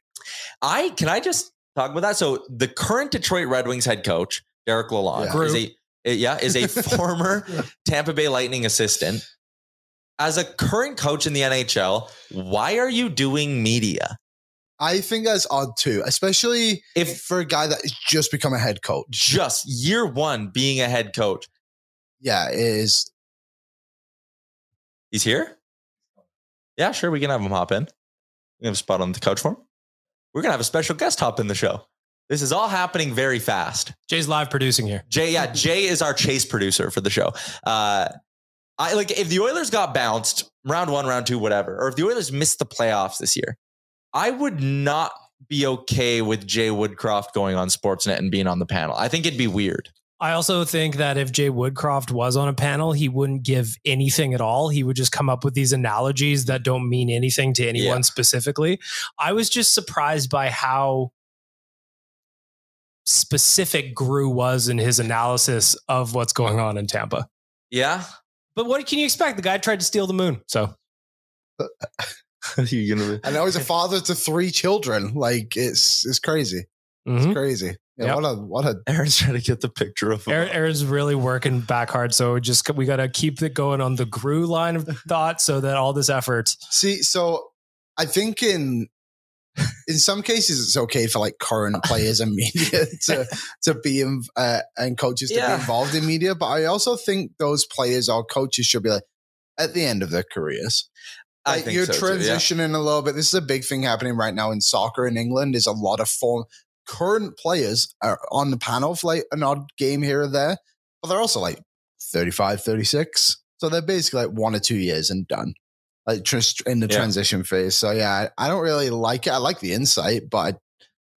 [0.62, 2.16] I can I just talk about that.
[2.16, 5.42] So the current Detroit Red Wings head coach, Derek Lalonde, Yeah.
[5.42, 7.46] is a yeah, is a former
[7.86, 9.24] Tampa Bay Lightning assistant.
[10.18, 14.16] As a current coach in the NHL, why are you doing media?
[14.78, 18.58] I think that's odd too, especially If for a guy that has just become a
[18.58, 19.06] head coach.
[19.10, 21.46] just year one being a head coach,
[22.20, 23.10] Yeah, it is.
[25.10, 25.58] he's here.
[26.76, 27.88] Yeah, sure, we can have him hop in.
[28.60, 29.56] We have a spot on the couch for him.
[30.36, 31.86] We're gonna have a special guest hop in the show.
[32.28, 33.94] This is all happening very fast.
[34.06, 35.02] Jay's live producing here.
[35.08, 37.32] Jay, yeah, Jay is our chase producer for the show.
[37.64, 38.10] Uh,
[38.76, 42.04] I like if the Oilers got bounced round one, round two, whatever, or if the
[42.04, 43.56] Oilers missed the playoffs this year,
[44.12, 45.12] I would not
[45.48, 48.94] be okay with Jay Woodcroft going on Sportsnet and being on the panel.
[48.94, 49.88] I think it'd be weird.
[50.18, 54.32] I also think that if Jay Woodcroft was on a panel, he wouldn't give anything
[54.32, 54.70] at all.
[54.70, 58.02] He would just come up with these analogies that don't mean anything to anyone Yeah.
[58.02, 58.80] specifically.
[59.18, 61.12] I was just surprised by how
[63.04, 67.28] specific Gru was in his analysis of what's going on in Tampa.
[67.70, 68.04] Yeah.
[68.54, 69.36] But what can you expect?
[69.36, 70.40] The guy tried to steal the moon.
[70.48, 70.74] So
[72.58, 75.14] you gonna And now he's a father to three children.
[75.14, 76.64] Like it's it's crazy.
[77.04, 77.34] It's Mhm.
[77.34, 77.76] crazy.
[77.98, 78.14] Yeah, Yep.
[78.16, 80.26] what a what a Aaron's trying to get the picture of.
[80.28, 82.12] Aaron, Aaron's really working back hard.
[82.14, 85.60] So just we got to keep it going on the Gru line of thought so
[85.60, 86.48] that all this effort.
[86.70, 87.48] See, so
[87.96, 88.88] I think in
[89.88, 93.26] in some cases it's okay for like current players and media to
[93.62, 95.48] to be in, uh, and coaches to Yeah.
[95.56, 99.04] be involved in media, but I also think those players or coaches should be like
[99.58, 100.90] at the end of their careers.
[101.46, 102.34] I Like think you're so too, yeah.
[102.36, 103.14] transitioning a little bit.
[103.14, 105.54] This is a big thing happening right now in soccer in England.
[105.56, 106.44] Is a lot of form
[106.88, 110.56] current players are on the panel for like an odd game here or there,
[111.02, 111.58] but they're also like
[112.12, 113.42] 35, 36.
[113.58, 115.54] So they're basically like one or two years and done,
[116.06, 116.96] like just in the Yeah.
[116.96, 117.74] transition phase.
[117.76, 119.30] So yeah, I, I don't really like it.
[119.32, 120.58] I like the insight, but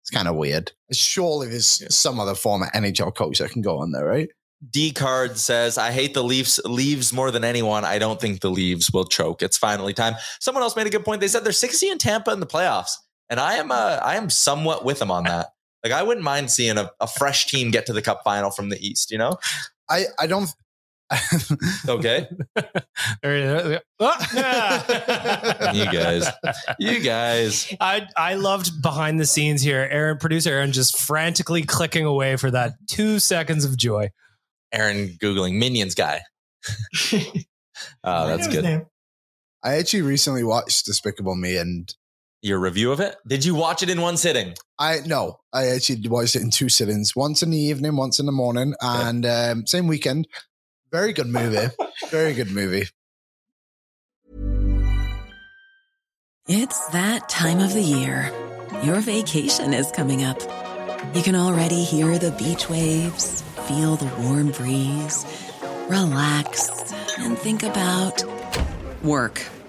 [0.02, 0.72] it's kind of weird.
[0.92, 4.28] Surely there's some other former NHL coach that can go on there, right?
[4.70, 7.84] D card says, I hate the Leafs leaves more than anyone.
[7.84, 9.42] I don't think the Leaves will choke.
[9.42, 10.14] It's finally time.
[10.40, 11.20] Someone else made a good point.
[11.20, 12.92] They said they're 60 in Tampa in the playoffs.
[13.28, 15.48] And I am uh, I am somewhat with them on that.
[15.86, 18.70] Like I wouldn't mind seeing a, a fresh team get to the cup final from
[18.70, 19.38] the East, you know?
[19.88, 20.50] I I don't.
[21.88, 22.26] Okay.
[23.24, 23.78] Oh.
[25.72, 26.28] you guys.
[26.80, 27.72] You guys.
[27.80, 29.88] I I loved behind the scenes here.
[29.88, 34.10] Aaron, producer Aaron, just frantically clicking away for that two seconds of joy.
[34.72, 36.22] Aaron Googling Minions guy.
[38.02, 38.84] oh, that's good.
[39.62, 41.94] I actually recently watched Despicable Me, and
[42.42, 43.16] Your review of it?
[43.26, 44.54] Did you watch it in one sitting?
[44.78, 47.16] I no, I actually watched it in two sittings.
[47.16, 50.28] Once in the evening, once in the morning, and um, same weekend.
[50.92, 51.72] Very good movie.
[52.10, 52.86] Very good movie.
[56.48, 58.30] It's that time of the year.
[58.84, 60.40] Your vacation is coming up.
[61.14, 65.24] You can already hear the beach waves, feel the warm breeze,
[65.88, 68.22] relax, and think about
[69.02, 69.42] work.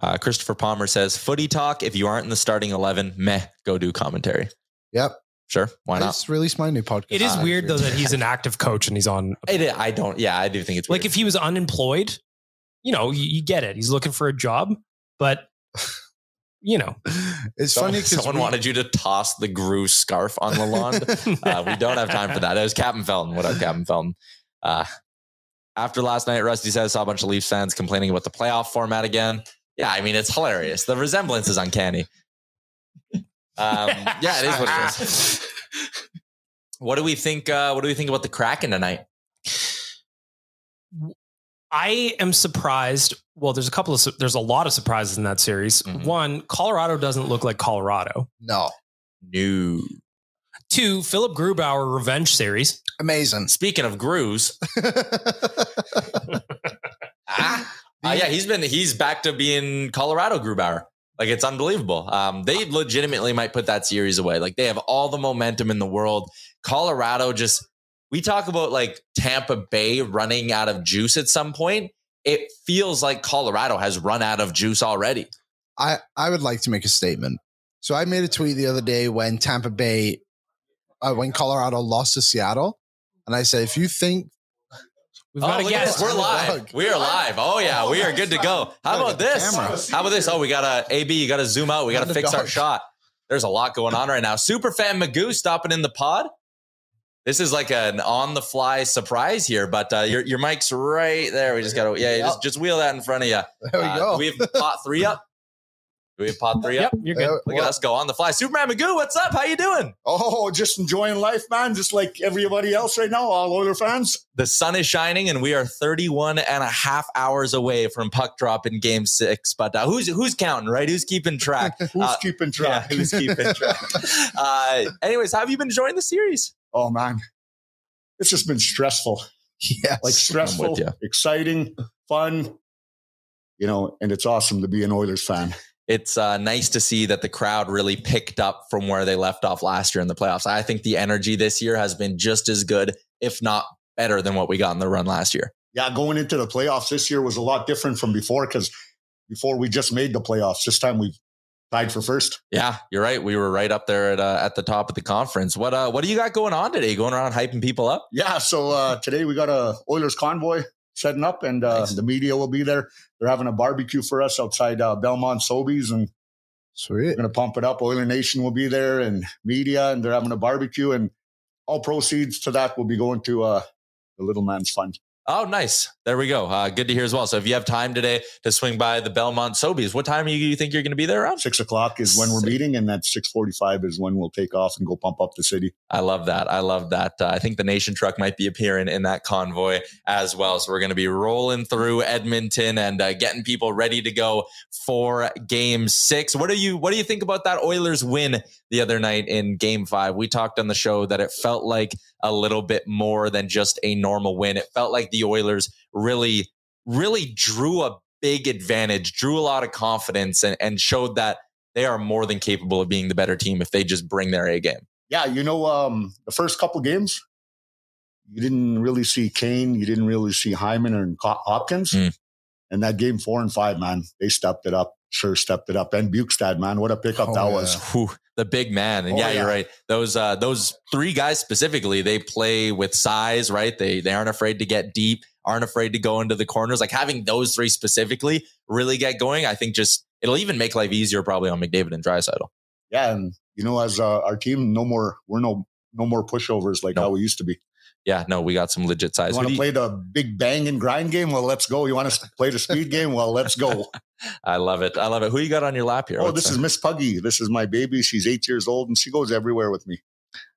[0.00, 1.82] Uh, Christopher Palmer says, "Footy talk.
[1.82, 4.48] If you aren't in the starting eleven, meh, go do commentary."
[4.92, 5.18] Yep.
[5.48, 6.06] Sure, why not?
[6.06, 7.06] Let's release my new podcast.
[7.08, 9.34] It is Ah, weird though that he's an active coach and he's on.
[9.48, 10.18] It, I don't.
[10.18, 12.18] Yeah, I do think it's like if he was unemployed,
[12.82, 13.74] you know, you, you get it.
[13.76, 14.74] He's looking for a job,
[15.18, 15.48] but
[16.60, 16.96] you know,
[17.56, 21.42] It's Someone, funny because someone wanted you to toss the Gru scarf on Lalonde.
[21.46, 22.56] uh, we don't have time for that.
[22.58, 23.34] It was Captain Felton.
[23.34, 24.16] What up, Captain Felton?
[24.62, 24.84] Uh,
[25.76, 28.66] after last night, Rusty says saw a bunch of Leafs fans complaining about the playoff
[28.66, 29.42] format again.
[29.78, 30.84] Yeah, I mean it's hilarious.
[30.84, 32.06] The resemblance is uncanny.
[33.60, 33.88] Um,
[34.22, 35.44] yeah, it is what it is.
[36.78, 37.48] What do we think?
[37.48, 39.00] Uh, what do we think about the Kraken tonight?
[41.70, 43.14] I am surprised.
[43.34, 45.82] Well, there's a couple of there's a lot of surprises in that series.
[45.82, 46.04] Mm-hmm.
[46.04, 48.28] One, Colorado doesn't look like Colorado.
[48.40, 48.70] No.
[49.28, 49.80] No.
[50.70, 52.82] Two, Philipp Grubauer revenge series.
[53.00, 53.48] Amazing.
[53.48, 54.56] Speaking of Grus,
[56.32, 56.40] ah,
[58.04, 60.84] uh, yeah, he's been he's back to being Colorado Grubauer.
[61.18, 62.08] Like it's unbelievable.
[62.12, 64.38] Um, they legitimately might put that series away.
[64.38, 66.30] Like they have all the momentum in the world.
[66.62, 67.66] Colorado just
[68.10, 71.90] we talk about like Tampa Bay running out of juice at some point.
[72.24, 75.26] It feels like Colorado has run out of juice already.
[75.78, 77.38] I, I would like to make a statement.
[77.80, 80.20] So I made a tweet the other day when Tampa Bay,
[81.00, 82.78] uh, when Colorado lost to Seattle,
[83.26, 84.30] and I said, if you think
[85.34, 85.98] We've Oh, got a look at guest.
[85.98, 86.08] this.
[86.10, 86.72] We're live.
[86.74, 87.34] We are live.
[87.38, 88.72] Oh yeah, we are good to go.
[88.82, 89.54] How about this?
[89.90, 90.26] How about this?
[90.28, 91.12] Oh, we got to AB.
[91.22, 91.86] You got to zoom out.
[91.86, 92.80] We got to fix our shot.
[93.28, 94.34] There's a lot going on right now.
[94.36, 96.26] Superfan Magoo stopping in the pod.
[97.26, 101.30] This is like an on the fly surprise here, but uh, your your mic's right
[101.30, 101.54] there.
[101.54, 103.40] We just got to yeah, just just wheel that in front of you.
[103.70, 104.16] There we uh, go.
[104.16, 105.22] We've pot three up?
[106.18, 106.92] Do we have pot three up?
[106.94, 107.28] Yep, you're good.
[107.28, 108.32] Uh, Look at us go on the fly.
[108.32, 109.32] Superfan Magoo, what's up?
[109.32, 109.94] How you doing?
[110.04, 111.76] Oh, just enjoying life, man.
[111.76, 114.26] Just like everybody else right now, all Oiler fans.
[114.34, 118.36] The sun is shining and we are 31 and a half hours away from puck
[118.36, 119.54] drop in game six.
[119.54, 120.88] But uh, who's who's counting, right?
[120.88, 121.78] Who's keeping track?
[121.92, 122.90] Who's Uh, keeping track?
[122.90, 123.76] Yeah, who's keeping track?
[124.36, 126.52] uh, anyways, how have you been enjoying the series?
[126.74, 127.20] oh man,
[128.18, 129.22] it's just been stressful.
[129.84, 131.74] Yeah, Like stressful, exciting,
[132.08, 132.58] fun.
[133.58, 135.54] You know, and it's awesome to be an Oilers fan.
[135.88, 139.44] It's uh, nice to see that the crowd really picked up from where they left
[139.44, 140.46] off last year in the playoffs.
[140.46, 143.64] I think the energy this year has been just as good, if not
[143.96, 145.52] better, than what we got in the run last year.
[145.72, 148.70] Yeah, going into the playoffs this year was a lot different from before because
[149.30, 150.64] before we just made the playoffs.
[150.64, 151.14] This time we
[151.70, 152.40] tied for first.
[152.50, 153.22] Yeah, you're right.
[153.22, 155.56] We were right up there at uh, at the top of the conference.
[155.56, 156.94] What uh, what do you got going on today?
[156.96, 158.08] Going around hyping people up?
[158.12, 160.64] Yeah, so uh, today we got a Oilers convoy
[160.98, 161.94] setting up, and uh, Nice.
[161.94, 162.88] the media will be there.
[163.18, 166.10] They're having a barbecue for us outside uh, Belmont Sobeys, and
[166.74, 167.06] Sweet.
[167.06, 167.80] we're going to pump it up.
[167.82, 171.10] Oiler Nation will be there, and media, and they're having a barbecue, and
[171.66, 173.62] all proceeds to that will be going to uh,
[174.18, 174.98] the Little Man's Fund.
[175.30, 175.92] Oh, nice.
[176.06, 176.46] There we go.
[176.46, 177.26] Uh, good to hear as well.
[177.26, 180.32] So if you have time today to swing by the Belmont Sobeys, what time do
[180.32, 181.40] you, you think you're going to be there around?
[181.40, 184.76] Six o'clock is when we're meeting, and at six forty-five is when we'll take off
[184.78, 185.74] and go pump up the city.
[185.90, 186.50] I love that.
[186.50, 187.12] I love that.
[187.20, 190.60] Uh, I think the Nation truck might be appearing in that convoy as well.
[190.60, 194.46] So we're going to be rolling through Edmonton and uh, getting people ready to go
[194.86, 196.34] for Game Six.
[196.34, 199.56] What do you What do you think about that Oilers win the other night in
[199.56, 200.14] Game Five?
[200.14, 203.78] We talked on the show that it felt like a little bit more than just
[203.82, 204.56] a normal win.
[204.56, 206.48] It felt like the Oilers really,
[206.86, 211.38] really drew a big advantage, drew a lot of confidence, and, and showed that
[211.74, 214.46] they are more than capable of being the better team if they just bring their
[214.46, 214.86] A game.
[215.08, 217.22] Yeah, you know, um, the first couple games,
[218.30, 221.92] you didn't really see Kane, you didn't really see Hyman and Hopkins.
[221.92, 222.18] Mm.
[222.70, 224.97] And that game four and five, man, they stepped it up.
[225.10, 225.94] Sure stepped it up.
[225.94, 227.52] And Bukestad, man, what a pickup Oh, that yeah.
[227.52, 227.92] was.
[227.92, 229.06] Whew, the big man.
[229.06, 229.38] And Oh, yeah, yeah.
[229.40, 229.66] you're right.
[229.88, 233.76] Those uh those three guys specifically, they play with size, right?
[233.78, 236.80] They they aren't afraid to get deep, aren't afraid to go into the corners.
[236.80, 240.92] Like having those three specifically really get going, I think just it'll even make life
[240.92, 242.48] easier probably on McDavid and Draisaitl.
[242.90, 246.84] Yeah, and you know, as uh, our team, no more, we're no no more pushovers
[246.84, 247.58] like how we used to be.
[248.08, 249.32] Yeah, no, we got some legit size.
[249.32, 251.30] You want to play the big bang and grind game?
[251.30, 251.84] Well, let's go.
[251.84, 253.12] You want to play the speed game?
[253.12, 253.84] Well, let's go.
[254.44, 254.96] I love it.
[254.96, 255.30] I love it.
[255.30, 256.22] Who you got on your lap here?
[256.22, 256.52] Oh, What's this that?
[256.52, 257.20] is Miss Puggy.
[257.20, 258.00] This is my baby.
[258.00, 260.00] She's eight years old and she goes everywhere with me.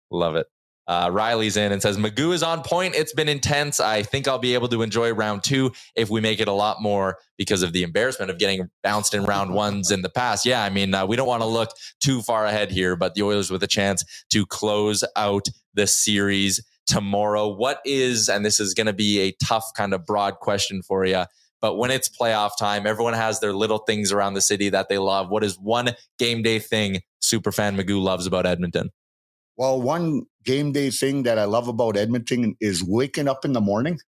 [0.10, 0.48] Love it.
[0.88, 2.96] Uh, Riley's in and says, Magoo is on point.
[2.96, 3.82] It's been intense.
[3.82, 6.82] I think I'll be able to enjoy round two if we make it a lot
[6.82, 10.46] more because of the embarrassment of getting bounced in round ones in the past.
[10.46, 13.24] Yeah, I mean, uh, we don't want to look too far ahead here, but the
[13.24, 17.48] Oilers with a chance to close out the series tomorrow.
[17.48, 21.06] What is, and this is going to be a tough kind of broad question for
[21.06, 21.24] you,
[21.62, 24.98] but when it's playoff time, everyone has their little things around the city that they
[24.98, 25.30] love.
[25.30, 28.90] What is one game day thing Superfan Magoo loves about Edmonton?
[29.56, 33.62] Well, one game day thing that I love about Edmonton is waking up in the
[33.62, 34.00] morning,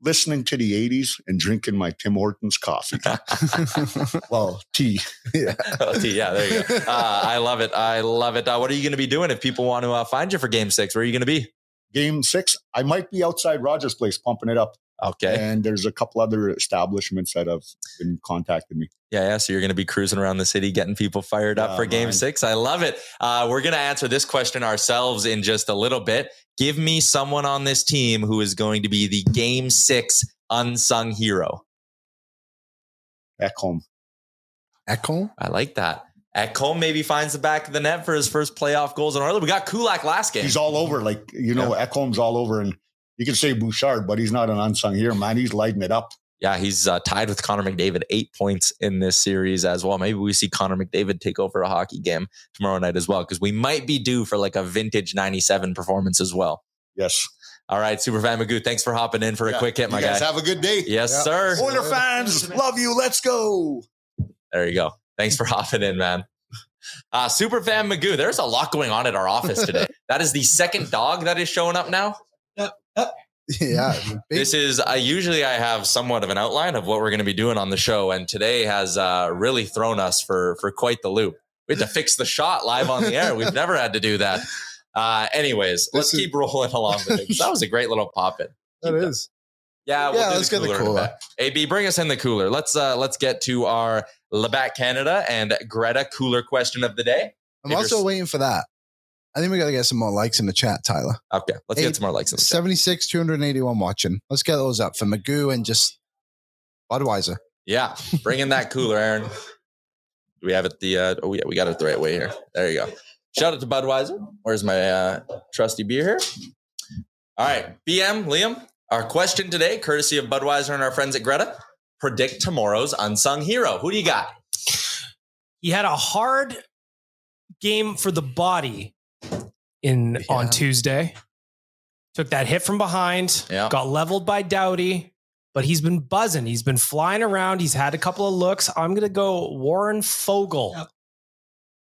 [0.00, 2.98] listening to the 80s and drinking my Tim Hortons coffee.
[4.30, 5.00] well, tea.
[5.34, 5.56] Yeah.
[5.80, 6.76] Oh, tea, yeah, there you go.
[6.76, 7.72] Uh, I love it.
[7.74, 8.48] I love it.
[8.48, 10.38] Uh, what are you going to be doing if people want to uh, find you
[10.38, 10.94] for game six?
[10.94, 11.48] Where are you going to be?
[11.92, 14.76] Game six, I might be outside Rogers Place pumping it up.
[15.02, 15.36] Okay.
[15.38, 17.62] And there's a couple other establishments that have
[17.98, 18.88] been contacting me.
[19.10, 19.36] Yeah, yeah.
[19.38, 21.86] So you're going to be cruising around the city, getting people fired up Yeah, for
[21.86, 22.12] game man.
[22.12, 22.44] six.
[22.44, 22.98] I love it.
[23.20, 26.30] Uh, we're going to answer this question ourselves in just a little bit.
[26.56, 31.10] Give me someone on this team who is going to be the game six unsung
[31.10, 31.62] hero.
[33.40, 33.80] Ekholm.
[34.88, 35.32] Ekholm?
[35.36, 36.04] I like that.
[36.36, 39.42] Ekholm maybe finds the back of the net for his first playoff goals in Oilers.
[39.42, 40.44] We got Kulak last game.
[40.44, 41.02] He's all over.
[41.02, 42.60] Like, you know, Ekholm's all over.
[42.60, 42.74] And
[43.18, 45.36] you can say Bouchard, but he's not an unsung hero, man.
[45.36, 46.12] He's lighting it up.
[46.40, 49.96] Yeah, he's uh, tied with Connor McDavid, eight points in this series as well.
[49.98, 53.40] Maybe we see Connor McDavid take over a hockey game tomorrow night as well, because
[53.40, 56.64] we might be due for like a vintage 97 performance as well.
[56.96, 57.24] Yes.
[57.68, 60.18] All right, Superfan Magoo, thanks for hopping in for a quick hit, my you guys
[60.18, 60.26] guy.
[60.26, 60.82] have a good day.
[60.84, 61.56] yes, sir.
[61.62, 62.96] Oiler fans, love you.
[62.96, 63.84] Let's go.
[64.52, 64.90] There you go.
[65.18, 66.24] Thanks for hopping in, man.
[67.12, 69.86] Uh, Superfan Magoo, there's a lot going on at our office today.
[70.08, 72.16] that is the second dog that is showing up now.
[72.56, 73.94] yeah.
[74.30, 77.24] This is uh, usually I have somewhat of an outline of what we're going to
[77.24, 80.98] be doing on the show, and today has uh, really thrown us for for quite
[81.02, 81.34] the loop.
[81.68, 83.34] We had to fix the shot live on the air.
[83.34, 84.40] We've never had to do that.
[84.94, 87.38] Uh, anyways, let's is- keep rolling along with it.
[87.38, 88.48] That was a great little pop in.
[88.82, 89.28] That is.
[89.86, 91.10] Yeah, we'll Yeah, let's the get the cooler in a cooler.
[91.38, 91.56] bit.
[91.56, 92.48] AB, bring us in the cooler.
[92.50, 97.32] Let's uh let's get to our Labatt Canada and Greta cooler question of the day.
[97.64, 98.64] I'm If also waiting for that.
[99.34, 101.14] I think we got to get some more likes in the chat, Tyler.
[101.32, 102.48] Okay, let's Eight- get some more likes in the chat.
[102.48, 104.20] 76, 281 watching.
[104.28, 105.98] Let's get those up for Magoo and just
[106.90, 107.36] Budweiser.
[107.64, 109.22] Yeah, bring in that cooler, Aaron.
[109.22, 112.32] Do we have it the uh oh yeah, we got it the right way here.
[112.54, 112.92] There you go.
[113.38, 114.18] Shout out to Budweiser.
[114.42, 115.20] Where's my uh
[115.54, 116.20] trusty beer here?
[117.38, 121.56] All right, BM, Liam, our question today, courtesy of Budweiser and our friends at Greta.
[121.98, 123.78] Predict tomorrow's unsung hero.
[123.78, 124.28] Who do you got?
[125.62, 126.56] He had a hard
[127.60, 128.94] game for the body
[129.82, 131.14] in on Tuesday.
[132.14, 133.68] Took that hit from behind, Yeah.
[133.70, 135.14] got leveled by Doughty,
[135.54, 136.44] but he's been buzzing.
[136.44, 137.60] He's been flying around.
[137.62, 138.68] He's had a couple of looks.
[138.76, 140.86] I'm gonna go Warren Foegele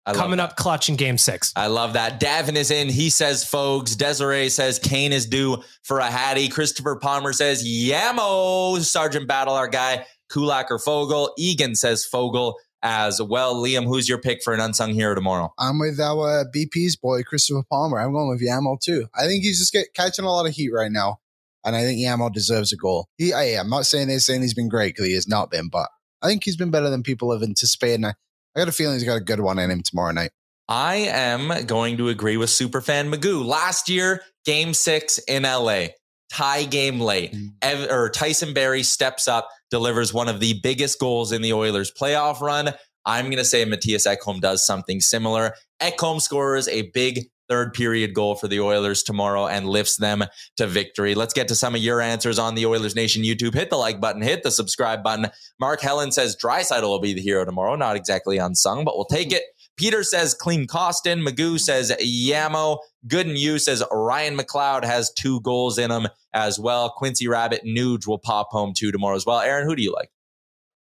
[0.06, 0.50] I love coming that.
[0.50, 1.52] up clutch in game six.
[1.56, 2.20] I love that.
[2.20, 2.88] Davin is in.
[2.88, 3.96] He says Fogs.
[3.96, 6.48] Desiree says Kane is due for a Hattie.
[6.48, 8.78] Christopher Palmer says Yamo.
[8.80, 10.06] Sergeant Battle, our guy.
[10.30, 11.30] Kulak or Foegele.
[11.36, 13.56] Egan says Foegele as well.
[13.56, 15.52] Liam, who's your pick for an unsung hero tomorrow?
[15.58, 17.98] I'm with our uh, BP's boy, Christopher Palmer.
[17.98, 19.06] I'm going with Yamo too.
[19.14, 21.18] I think he's just get, catching a lot of heat right now.
[21.64, 23.08] And I think Yamo deserves a goal.
[23.18, 25.68] He, I, I'm not saying they're saying he's been great because he has not been,
[25.68, 25.88] but
[26.22, 27.94] I think he's been better than people have anticipated.
[27.96, 28.14] And I,
[28.56, 30.30] I got a feeling he's got a good one in him tomorrow night.
[30.66, 33.44] I am going to agree with Superfan Magoo.
[33.44, 35.88] Last year, game six in LA,
[36.32, 37.34] tie game late.
[37.34, 37.50] Mm.
[37.60, 41.92] Ev- or Tyson Barrie steps up, delivers one of the biggest goals in the Oilers
[41.92, 42.72] playoff run.
[43.04, 45.54] I'm going to say Mattias Ekholm does something similar.
[45.80, 50.24] Ekholm scores a big third period goal for the Oilers tomorrow and lifts them
[50.56, 51.14] to victory.
[51.14, 53.54] Let's get to some of your answers on the Oilers Nation YouTube.
[53.54, 55.28] Hit the like button, hit the subscribe button.
[55.60, 57.76] Mark Helen says Draisaitl will be the hero tomorrow.
[57.76, 59.42] Not exactly unsung, but we'll take it.
[59.76, 61.26] Peter says Klim Kostin.
[61.26, 62.78] Magoo says Yamo.
[63.06, 66.90] Good and you says Ryan McLeod has two goals in him as well.
[66.90, 69.40] Quincy Rabbit Nuge will pop home two tomorrow as well.
[69.40, 70.10] Aaron, who do you like?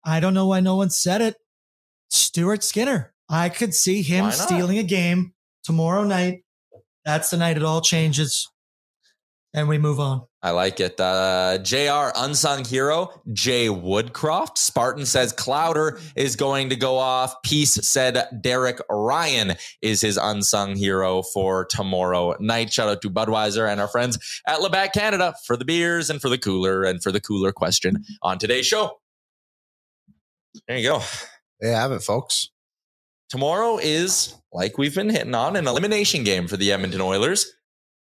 [0.03, 1.35] I don't know why no one said it.
[2.09, 3.13] Stuart Skinner.
[3.29, 5.33] I could see him stealing a game
[5.63, 6.43] tomorrow night.
[7.09, 8.51] That's the night it all changes.
[9.51, 10.27] And we move on.
[10.43, 10.99] I like it.
[10.99, 14.59] Uh, JR, unsung hero, Jay Woodcroft.
[14.59, 17.33] Spartan says Clowder is going to go off.
[17.41, 22.71] Peace said Derek Ryan is his unsung hero for tomorrow night.
[22.71, 26.29] Shout out to Budweiser and our friends at Labatt Canada for the beers and for
[26.29, 28.99] the cooler and for the cooler question on today's show.
[30.67, 31.01] There you go.
[31.59, 32.49] There you have it, folks.
[33.29, 37.45] Tomorrow is, like we've been hitting on, an elimination game for the Edmonton Oilers.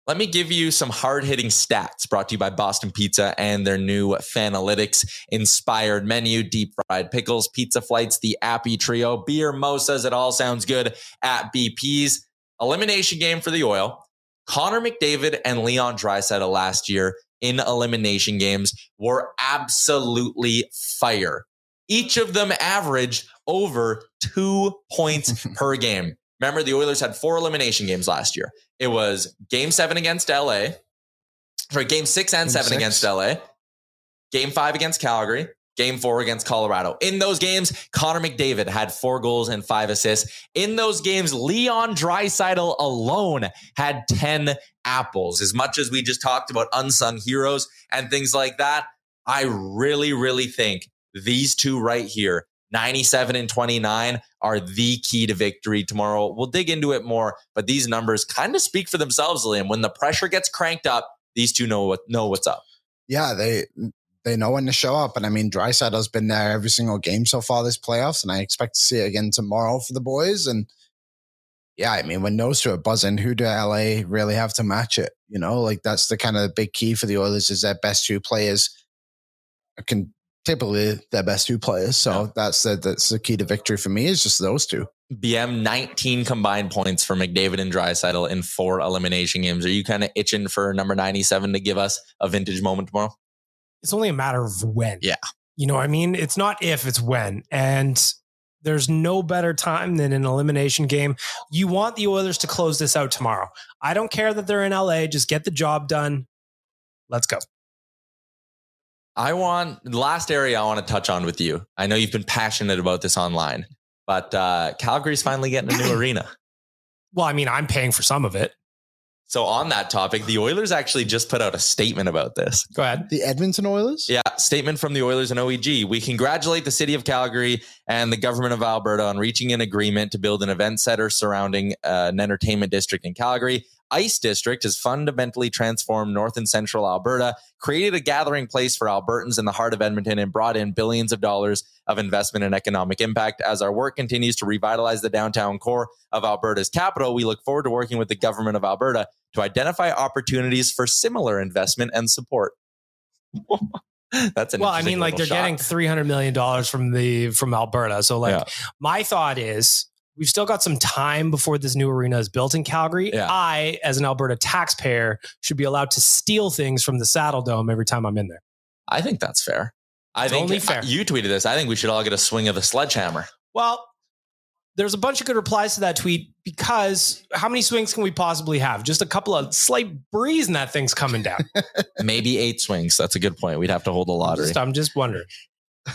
[0.05, 3.65] Let me give you some hard hitting stats brought to you by Boston Pizza and
[3.65, 10.05] their new Fanalytics inspired menu deep fried pickles, pizza flights, the Appy Trio, beer, mosas.
[10.05, 12.27] It all sounds good at BP's.
[12.61, 14.03] Elimination game for the Oil.
[14.45, 21.45] Connor McDavid and Leon Draisaitl last year in elimination games were absolutely fire.
[21.87, 26.15] Each of them averaged over two points per game.
[26.39, 28.49] Remember, the Oilers had four elimination games last year.
[28.79, 30.67] It was game seven against LA,
[31.71, 32.77] sorry, game six and Game seven six.
[32.77, 33.35] against LA,
[34.31, 36.97] game five against Calgary, game four against Colorado.
[37.01, 40.47] In those games, Connor McDavid had four goals and five assists.
[40.53, 45.41] In those games, Leon Draisaitl alone had 10 apples.
[45.41, 48.85] As much as we just talked about unsung heroes and things like that,
[49.25, 50.83] I really, really think
[51.13, 56.33] these two right here, 97 and 29, are the key to victory tomorrow.
[56.33, 59.69] We'll dig into it more, but these numbers kind of speak for themselves, Liam.
[59.69, 62.63] When the pressure gets cranked up, these two know what know what's up.
[63.07, 63.65] Yeah, they
[64.25, 65.17] they know when to show up.
[65.17, 68.39] And I mean, Draisaitl's been there every single game so far this playoffs, and I
[68.39, 70.47] expect to see it again tomorrow for the boys.
[70.47, 70.67] And
[71.77, 74.97] yeah, I mean, when those two are buzzing, who do LA really have to match
[74.97, 75.13] it?
[75.27, 78.05] You know, like that's the kind of big key for the Oilers is their best
[78.05, 78.69] two players
[79.87, 80.13] can
[80.45, 81.95] typically their best two players.
[81.95, 84.87] So that's the, that's the key to victory for me is just those two.
[85.13, 89.65] BM 19 combined points for McDavid and Draisaitl in four elimination games.
[89.65, 93.11] Are you kind of itching for number 97 to give us a vintage moment tomorrow?
[93.81, 94.99] It's only a matter of when.
[95.01, 95.15] Yeah.
[95.55, 96.15] You know what I mean?
[96.15, 97.43] It's not if, it's when.
[97.49, 98.01] And
[98.61, 101.15] there's no better time than an elimination game.
[101.51, 103.49] You want the Oilers to close this out tomorrow.
[103.81, 105.07] I don't care that they're in LA.
[105.07, 106.27] Just get the job done.
[107.09, 107.39] Let's go.
[109.15, 111.65] I want the last area I want to touch on with you.
[111.77, 113.65] I know you've been passionate about this online,
[114.07, 116.27] but uh, Calgary's finally getting a new arena.
[117.13, 118.53] Well, I mean, I'm paying for some of it.
[119.29, 122.65] So on that topic, the Oilers actually just put out a statement about this.
[122.73, 123.11] Go ahead.
[123.11, 124.07] The Edmonton Oilers?
[124.09, 125.85] Yeah, statement from the Oilers and OEG.
[125.85, 130.11] We congratulate the city of Calgary and the government of Alberta on reaching an agreement
[130.13, 133.65] to build an event center surrounding uh, an entertainment district in Calgary.
[133.91, 139.39] Ice District has fundamentally transformed North and Central Alberta, created a gathering place for Albertans
[139.39, 143.01] in the heart of Edmonton, and brought in billions of dollars of investment and economic
[143.01, 143.41] impact.
[143.41, 147.63] As our work continues to revitalize the downtown core of Alberta's capital, we look forward
[147.63, 152.53] to working with the government of Alberta to identify opportunities for similar investment and support.
[154.33, 155.35] That's an well, I mean, like they're shot.
[155.35, 158.01] getting three hundred million dollars from the from Alberta.
[158.01, 158.43] So, like, Yeah.
[158.79, 159.85] my thought is
[160.19, 163.11] we've still got some time before this new arena is built in Calgary.
[163.11, 163.27] Yeah.
[163.29, 167.85] I, as an Alberta taxpayer, should be allowed to steal things from the Saddledome every
[167.85, 168.41] time I'm in there.
[168.87, 169.73] I think that's fair.
[170.13, 170.81] I It's think only fair.
[170.83, 171.45] You tweeted this.
[171.45, 173.25] I think we should all get a swing of the sledgehammer.
[173.53, 173.85] Well,
[174.75, 178.11] there's a bunch of good replies to that tweet because how many swings can we
[178.11, 178.83] possibly have?
[178.83, 181.39] Just a couple of slight breeze and that thing's coming down.
[181.99, 182.95] Maybe eight swings.
[182.97, 183.59] That's a good point.
[183.59, 184.45] We'd have to hold a lottery.
[184.47, 185.25] Just- I'm just wondering.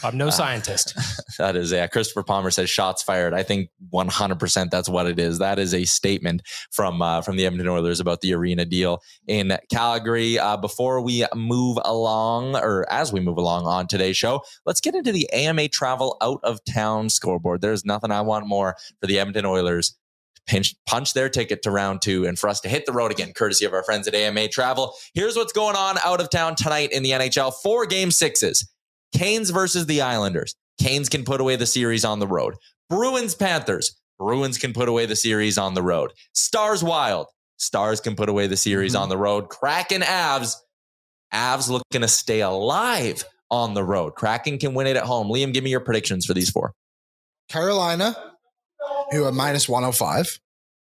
[0.02, 0.30] I'm no Ah.
[0.30, 0.94] scientist.
[1.36, 1.88] That is, yeah.
[1.88, 3.34] Christopher Palmer says shots fired.
[3.34, 5.40] I think 100% that's what it is.
[5.40, 9.58] That is a statement from uh, from the Edmonton Oilers about the arena deal in
[9.68, 10.38] Calgary.
[10.38, 14.94] Uh, before we move along, or as we move along on today's show, let's get
[14.94, 17.62] into the AMA travel out of town scoreboard.
[17.62, 19.96] There's nothing I want more for the Edmonton Oilers
[20.36, 23.10] to pinch, punch their ticket to round two and for us to hit the road
[23.10, 24.94] again, courtesy of our friends at AMA Travel.
[25.14, 27.52] Here's what's going on out of town tonight in the NHL.
[27.60, 28.70] Four game sixes.
[29.14, 30.54] Canes versus the Islanders.
[30.80, 32.54] Canes can put away the series on the road.
[32.90, 33.96] Bruins Panthers.
[34.18, 36.12] Bruins can put away the series on the road.
[36.32, 37.26] Stars Wild.
[37.56, 39.02] Stars can put away the series mm-hmm.
[39.02, 39.48] on the road.
[39.48, 40.56] Kraken Avs.
[41.32, 44.14] Avs looking to stay alive on the road.
[44.14, 45.28] Kraken can win it at home.
[45.28, 46.74] Liam, give me your predictions for these four.
[47.48, 48.16] Carolina,
[49.10, 50.38] who are minus 105.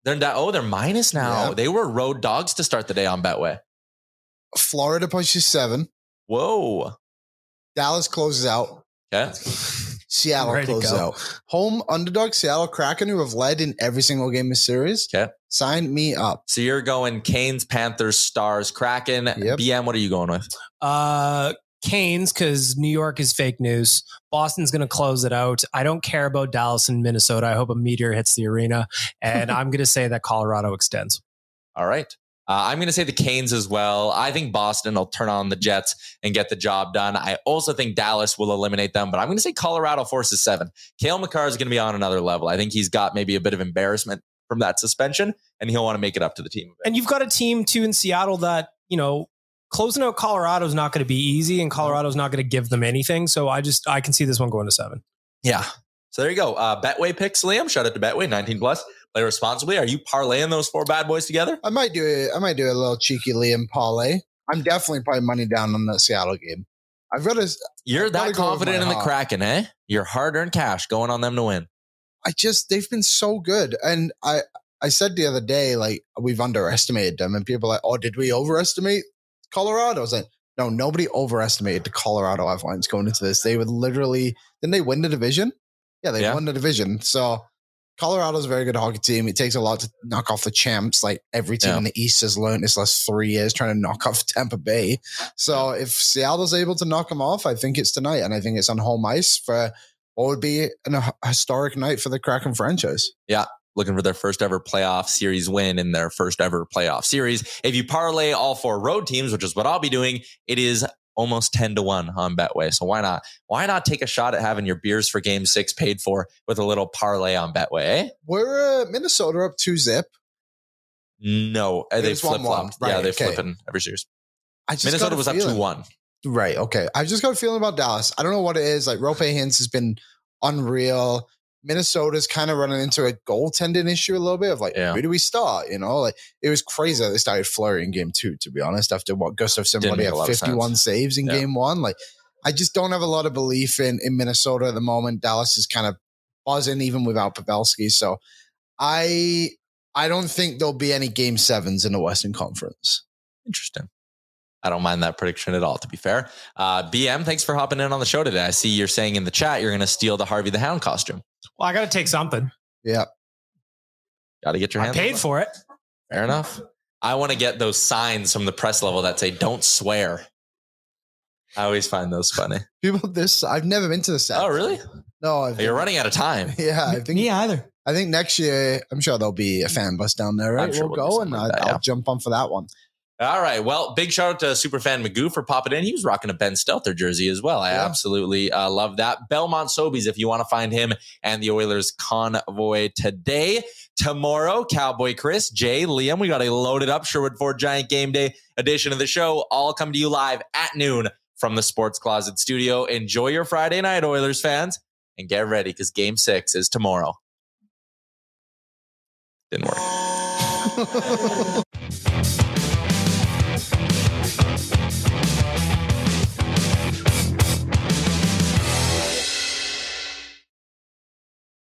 [0.03, 1.49] They're da- oh, they're minus now.
[1.49, 1.53] Yeah.
[1.53, 3.59] They were road dogs to start the day on Betway.
[4.57, 5.89] Florida pushes seven.
[6.27, 6.93] Whoa.
[7.77, 8.83] Dallas closes out.
[9.11, 9.31] Yeah.
[10.09, 11.41] Seattle closes out.
[11.49, 15.07] Home underdog Seattle Kraken, who have led in every single game of the series.
[15.13, 15.31] Okay.
[15.49, 16.45] Sign me up.
[16.47, 19.25] So you're going Canes, Panthers, Stars, Kraken.
[19.25, 20.47] BM, what are you going with?
[20.81, 21.53] Uh,
[21.83, 24.03] Canes, because New York is fake news.
[24.31, 25.63] Boston's going to close it out.
[25.71, 27.45] I don't care about Dallas and Minnesota.
[27.45, 28.87] I hope a meteor hits the arena.
[29.21, 31.21] And I'm going to say that Colorado extends.
[31.75, 32.11] All right.
[32.47, 34.11] Uh, I'm going to say the Canes as well.
[34.11, 37.17] I think Boston will turn on the Jets and get the job done.
[37.17, 40.69] I also think Dallas will eliminate them, but I'm going to say Colorado forces seven.
[40.99, 42.47] Cale Makar is going to be on another level.
[42.47, 45.95] I think he's got maybe a bit of embarrassment from that suspension, and he'll want
[45.95, 46.73] to make it up to the team.
[46.85, 49.27] And you've got a team too in Seattle that, you know,
[49.69, 52.69] closing out Colorado is not going to be easy and Colorado's not going to give
[52.69, 53.27] them anything.
[53.27, 55.03] So I just, I can see this one going to seven.
[55.43, 55.65] Yeah.
[56.11, 56.53] So there you go.
[56.53, 57.69] Uh, Betway picks, Liam.
[57.69, 58.83] Shout out to Betway, 19 plus.
[59.17, 59.79] Play responsibly.
[59.79, 61.57] Are you parlaying those four bad boys together?
[61.63, 62.29] I might do it.
[62.35, 64.19] I might do a little cheeky Liam parlay.
[64.47, 66.67] I'm definitely probably money down on the Seattle game.
[67.11, 67.49] I've got to.
[67.83, 68.93] You're I've that confident in the.
[68.93, 69.65] Kraken, eh?
[69.87, 71.65] Your hard earned cash going on them to win.
[72.27, 74.41] I just they've been so good, and I
[74.83, 78.17] I said the other day like we've underestimated them, and people are like, oh, did
[78.17, 79.03] we overestimate
[79.51, 80.01] Colorado?
[80.01, 80.27] I was like,
[80.59, 83.41] no, nobody overestimated the Colorado Avalanche going into this.
[83.41, 85.53] They would literally didn't they win the division?
[86.03, 86.35] Yeah, they Yeah.
[86.35, 87.01] won the division.
[87.01, 87.43] So
[87.99, 89.27] Colorado's a very good hockey team.
[89.27, 91.03] It takes a lot to knock off the champs.
[91.03, 91.77] Like every team Yeah.
[91.77, 94.99] in the East has learned this last three years trying to knock off Tampa Bay.
[95.35, 98.57] So if Seattle's able to knock them off, I think it's tonight, and I think
[98.57, 99.71] it's on home ice for
[100.15, 103.09] what would be an, a historic night for the Kraken franchise.
[103.27, 103.45] Yeah.
[103.75, 107.43] Looking for their first ever playoff series win in their first ever playoff series.
[107.63, 110.83] If you parlay all four road teams, which is what I'll be doing, it is
[111.17, 112.73] almost 10 to 1 on Betway.
[112.73, 113.23] So why not?
[113.47, 116.59] Why not take a shot at having your beers for game six paid for with
[116.59, 117.83] a little parlay on Betway?
[117.83, 118.09] Eh?
[118.25, 120.05] We're uh, Minnesota up two zip.
[121.19, 122.43] No, uh, they flip 1-1.
[122.45, 122.77] flopped.
[122.81, 123.25] yeah, Right, they okay.
[123.25, 124.05] flip in every series.
[124.67, 125.55] I just Minnesota was up feeling.
[125.55, 125.83] 2 1.
[126.25, 126.57] Right.
[126.57, 126.87] Okay.
[126.95, 128.13] I've just got a feeling about Dallas.
[128.17, 128.87] I don't know what it is.
[128.87, 129.97] Like Roope Hintz has been
[130.41, 131.27] unreal.
[131.63, 134.93] Minnesota's kind of running into a goaltending issue a little bit of like, Yeah.
[134.93, 135.69] who do we start?
[135.69, 138.61] You know, like it was crazy that they started Fleury in game two, to be
[138.61, 141.39] honest, after what Gustavsson Didn't what, he make a had 51 saves in Yeah.
[141.39, 141.81] game one.
[141.81, 141.95] Like
[142.45, 145.21] I just don't have a lot of belief in in Minnesota at the moment.
[145.21, 145.95] Dallas is kind of
[146.45, 147.91] buzzing even without Pavelski.
[147.91, 148.17] So
[148.79, 149.49] I
[149.95, 153.03] I don't think there'll be any game sevens in the Western Conference.
[153.45, 153.89] Interesting.
[154.63, 156.29] I don't mind that prediction at all, to be fair.
[156.55, 158.45] Uh, BM, thanks for hopping in on the show today.
[158.45, 160.81] I see you're saying in the chat you're going to steal the Harvey the Hound
[160.81, 161.21] costume.
[161.57, 162.51] Well, I got to take something.
[162.83, 163.05] Yeah.
[164.43, 165.49] Got to get your I paid on for it.
[166.11, 166.59] Fair enough.
[167.01, 170.25] I want to get those signs from the press level that say "Don't swear."
[171.55, 172.57] I always find those funny.
[172.81, 174.41] People this I've never been to the set.
[174.41, 174.79] Oh, really?
[175.21, 176.51] No, I've You're running out of time.
[176.57, 177.71] Yeah, I think Me either.
[177.85, 180.65] I think next year I'm sure there'll be a fan bus down there, right?
[180.65, 181.79] I'm sure we'll, we'll go and I, like that, I'll yeah.
[181.81, 182.67] jump on for that one.
[183.19, 183.63] All right.
[183.63, 185.83] Well, big shout out to Superfan Magoo for popping in.
[185.83, 187.61] He was rocking a Ben Stelter jersey as well.
[187.61, 187.83] I Yeah.
[187.85, 189.27] absolutely uh, love that.
[189.27, 190.93] Belmont Sobeys, if you want to find him
[191.23, 193.63] and the Oilers convoy today.
[193.95, 198.35] Tomorrow, Cowboy Chris, Jay, Liam, we got a loaded up Sherwood Ford Giant Game Day
[198.55, 199.45] edition of the show.
[199.49, 201.07] All come to you live at noon
[201.37, 202.83] from the Sports Closet studio.
[202.85, 204.77] Enjoy your Friday night, Oilers fans,
[205.17, 207.13] and get ready because game six is tomorrow.
[209.49, 211.63] Didn't work.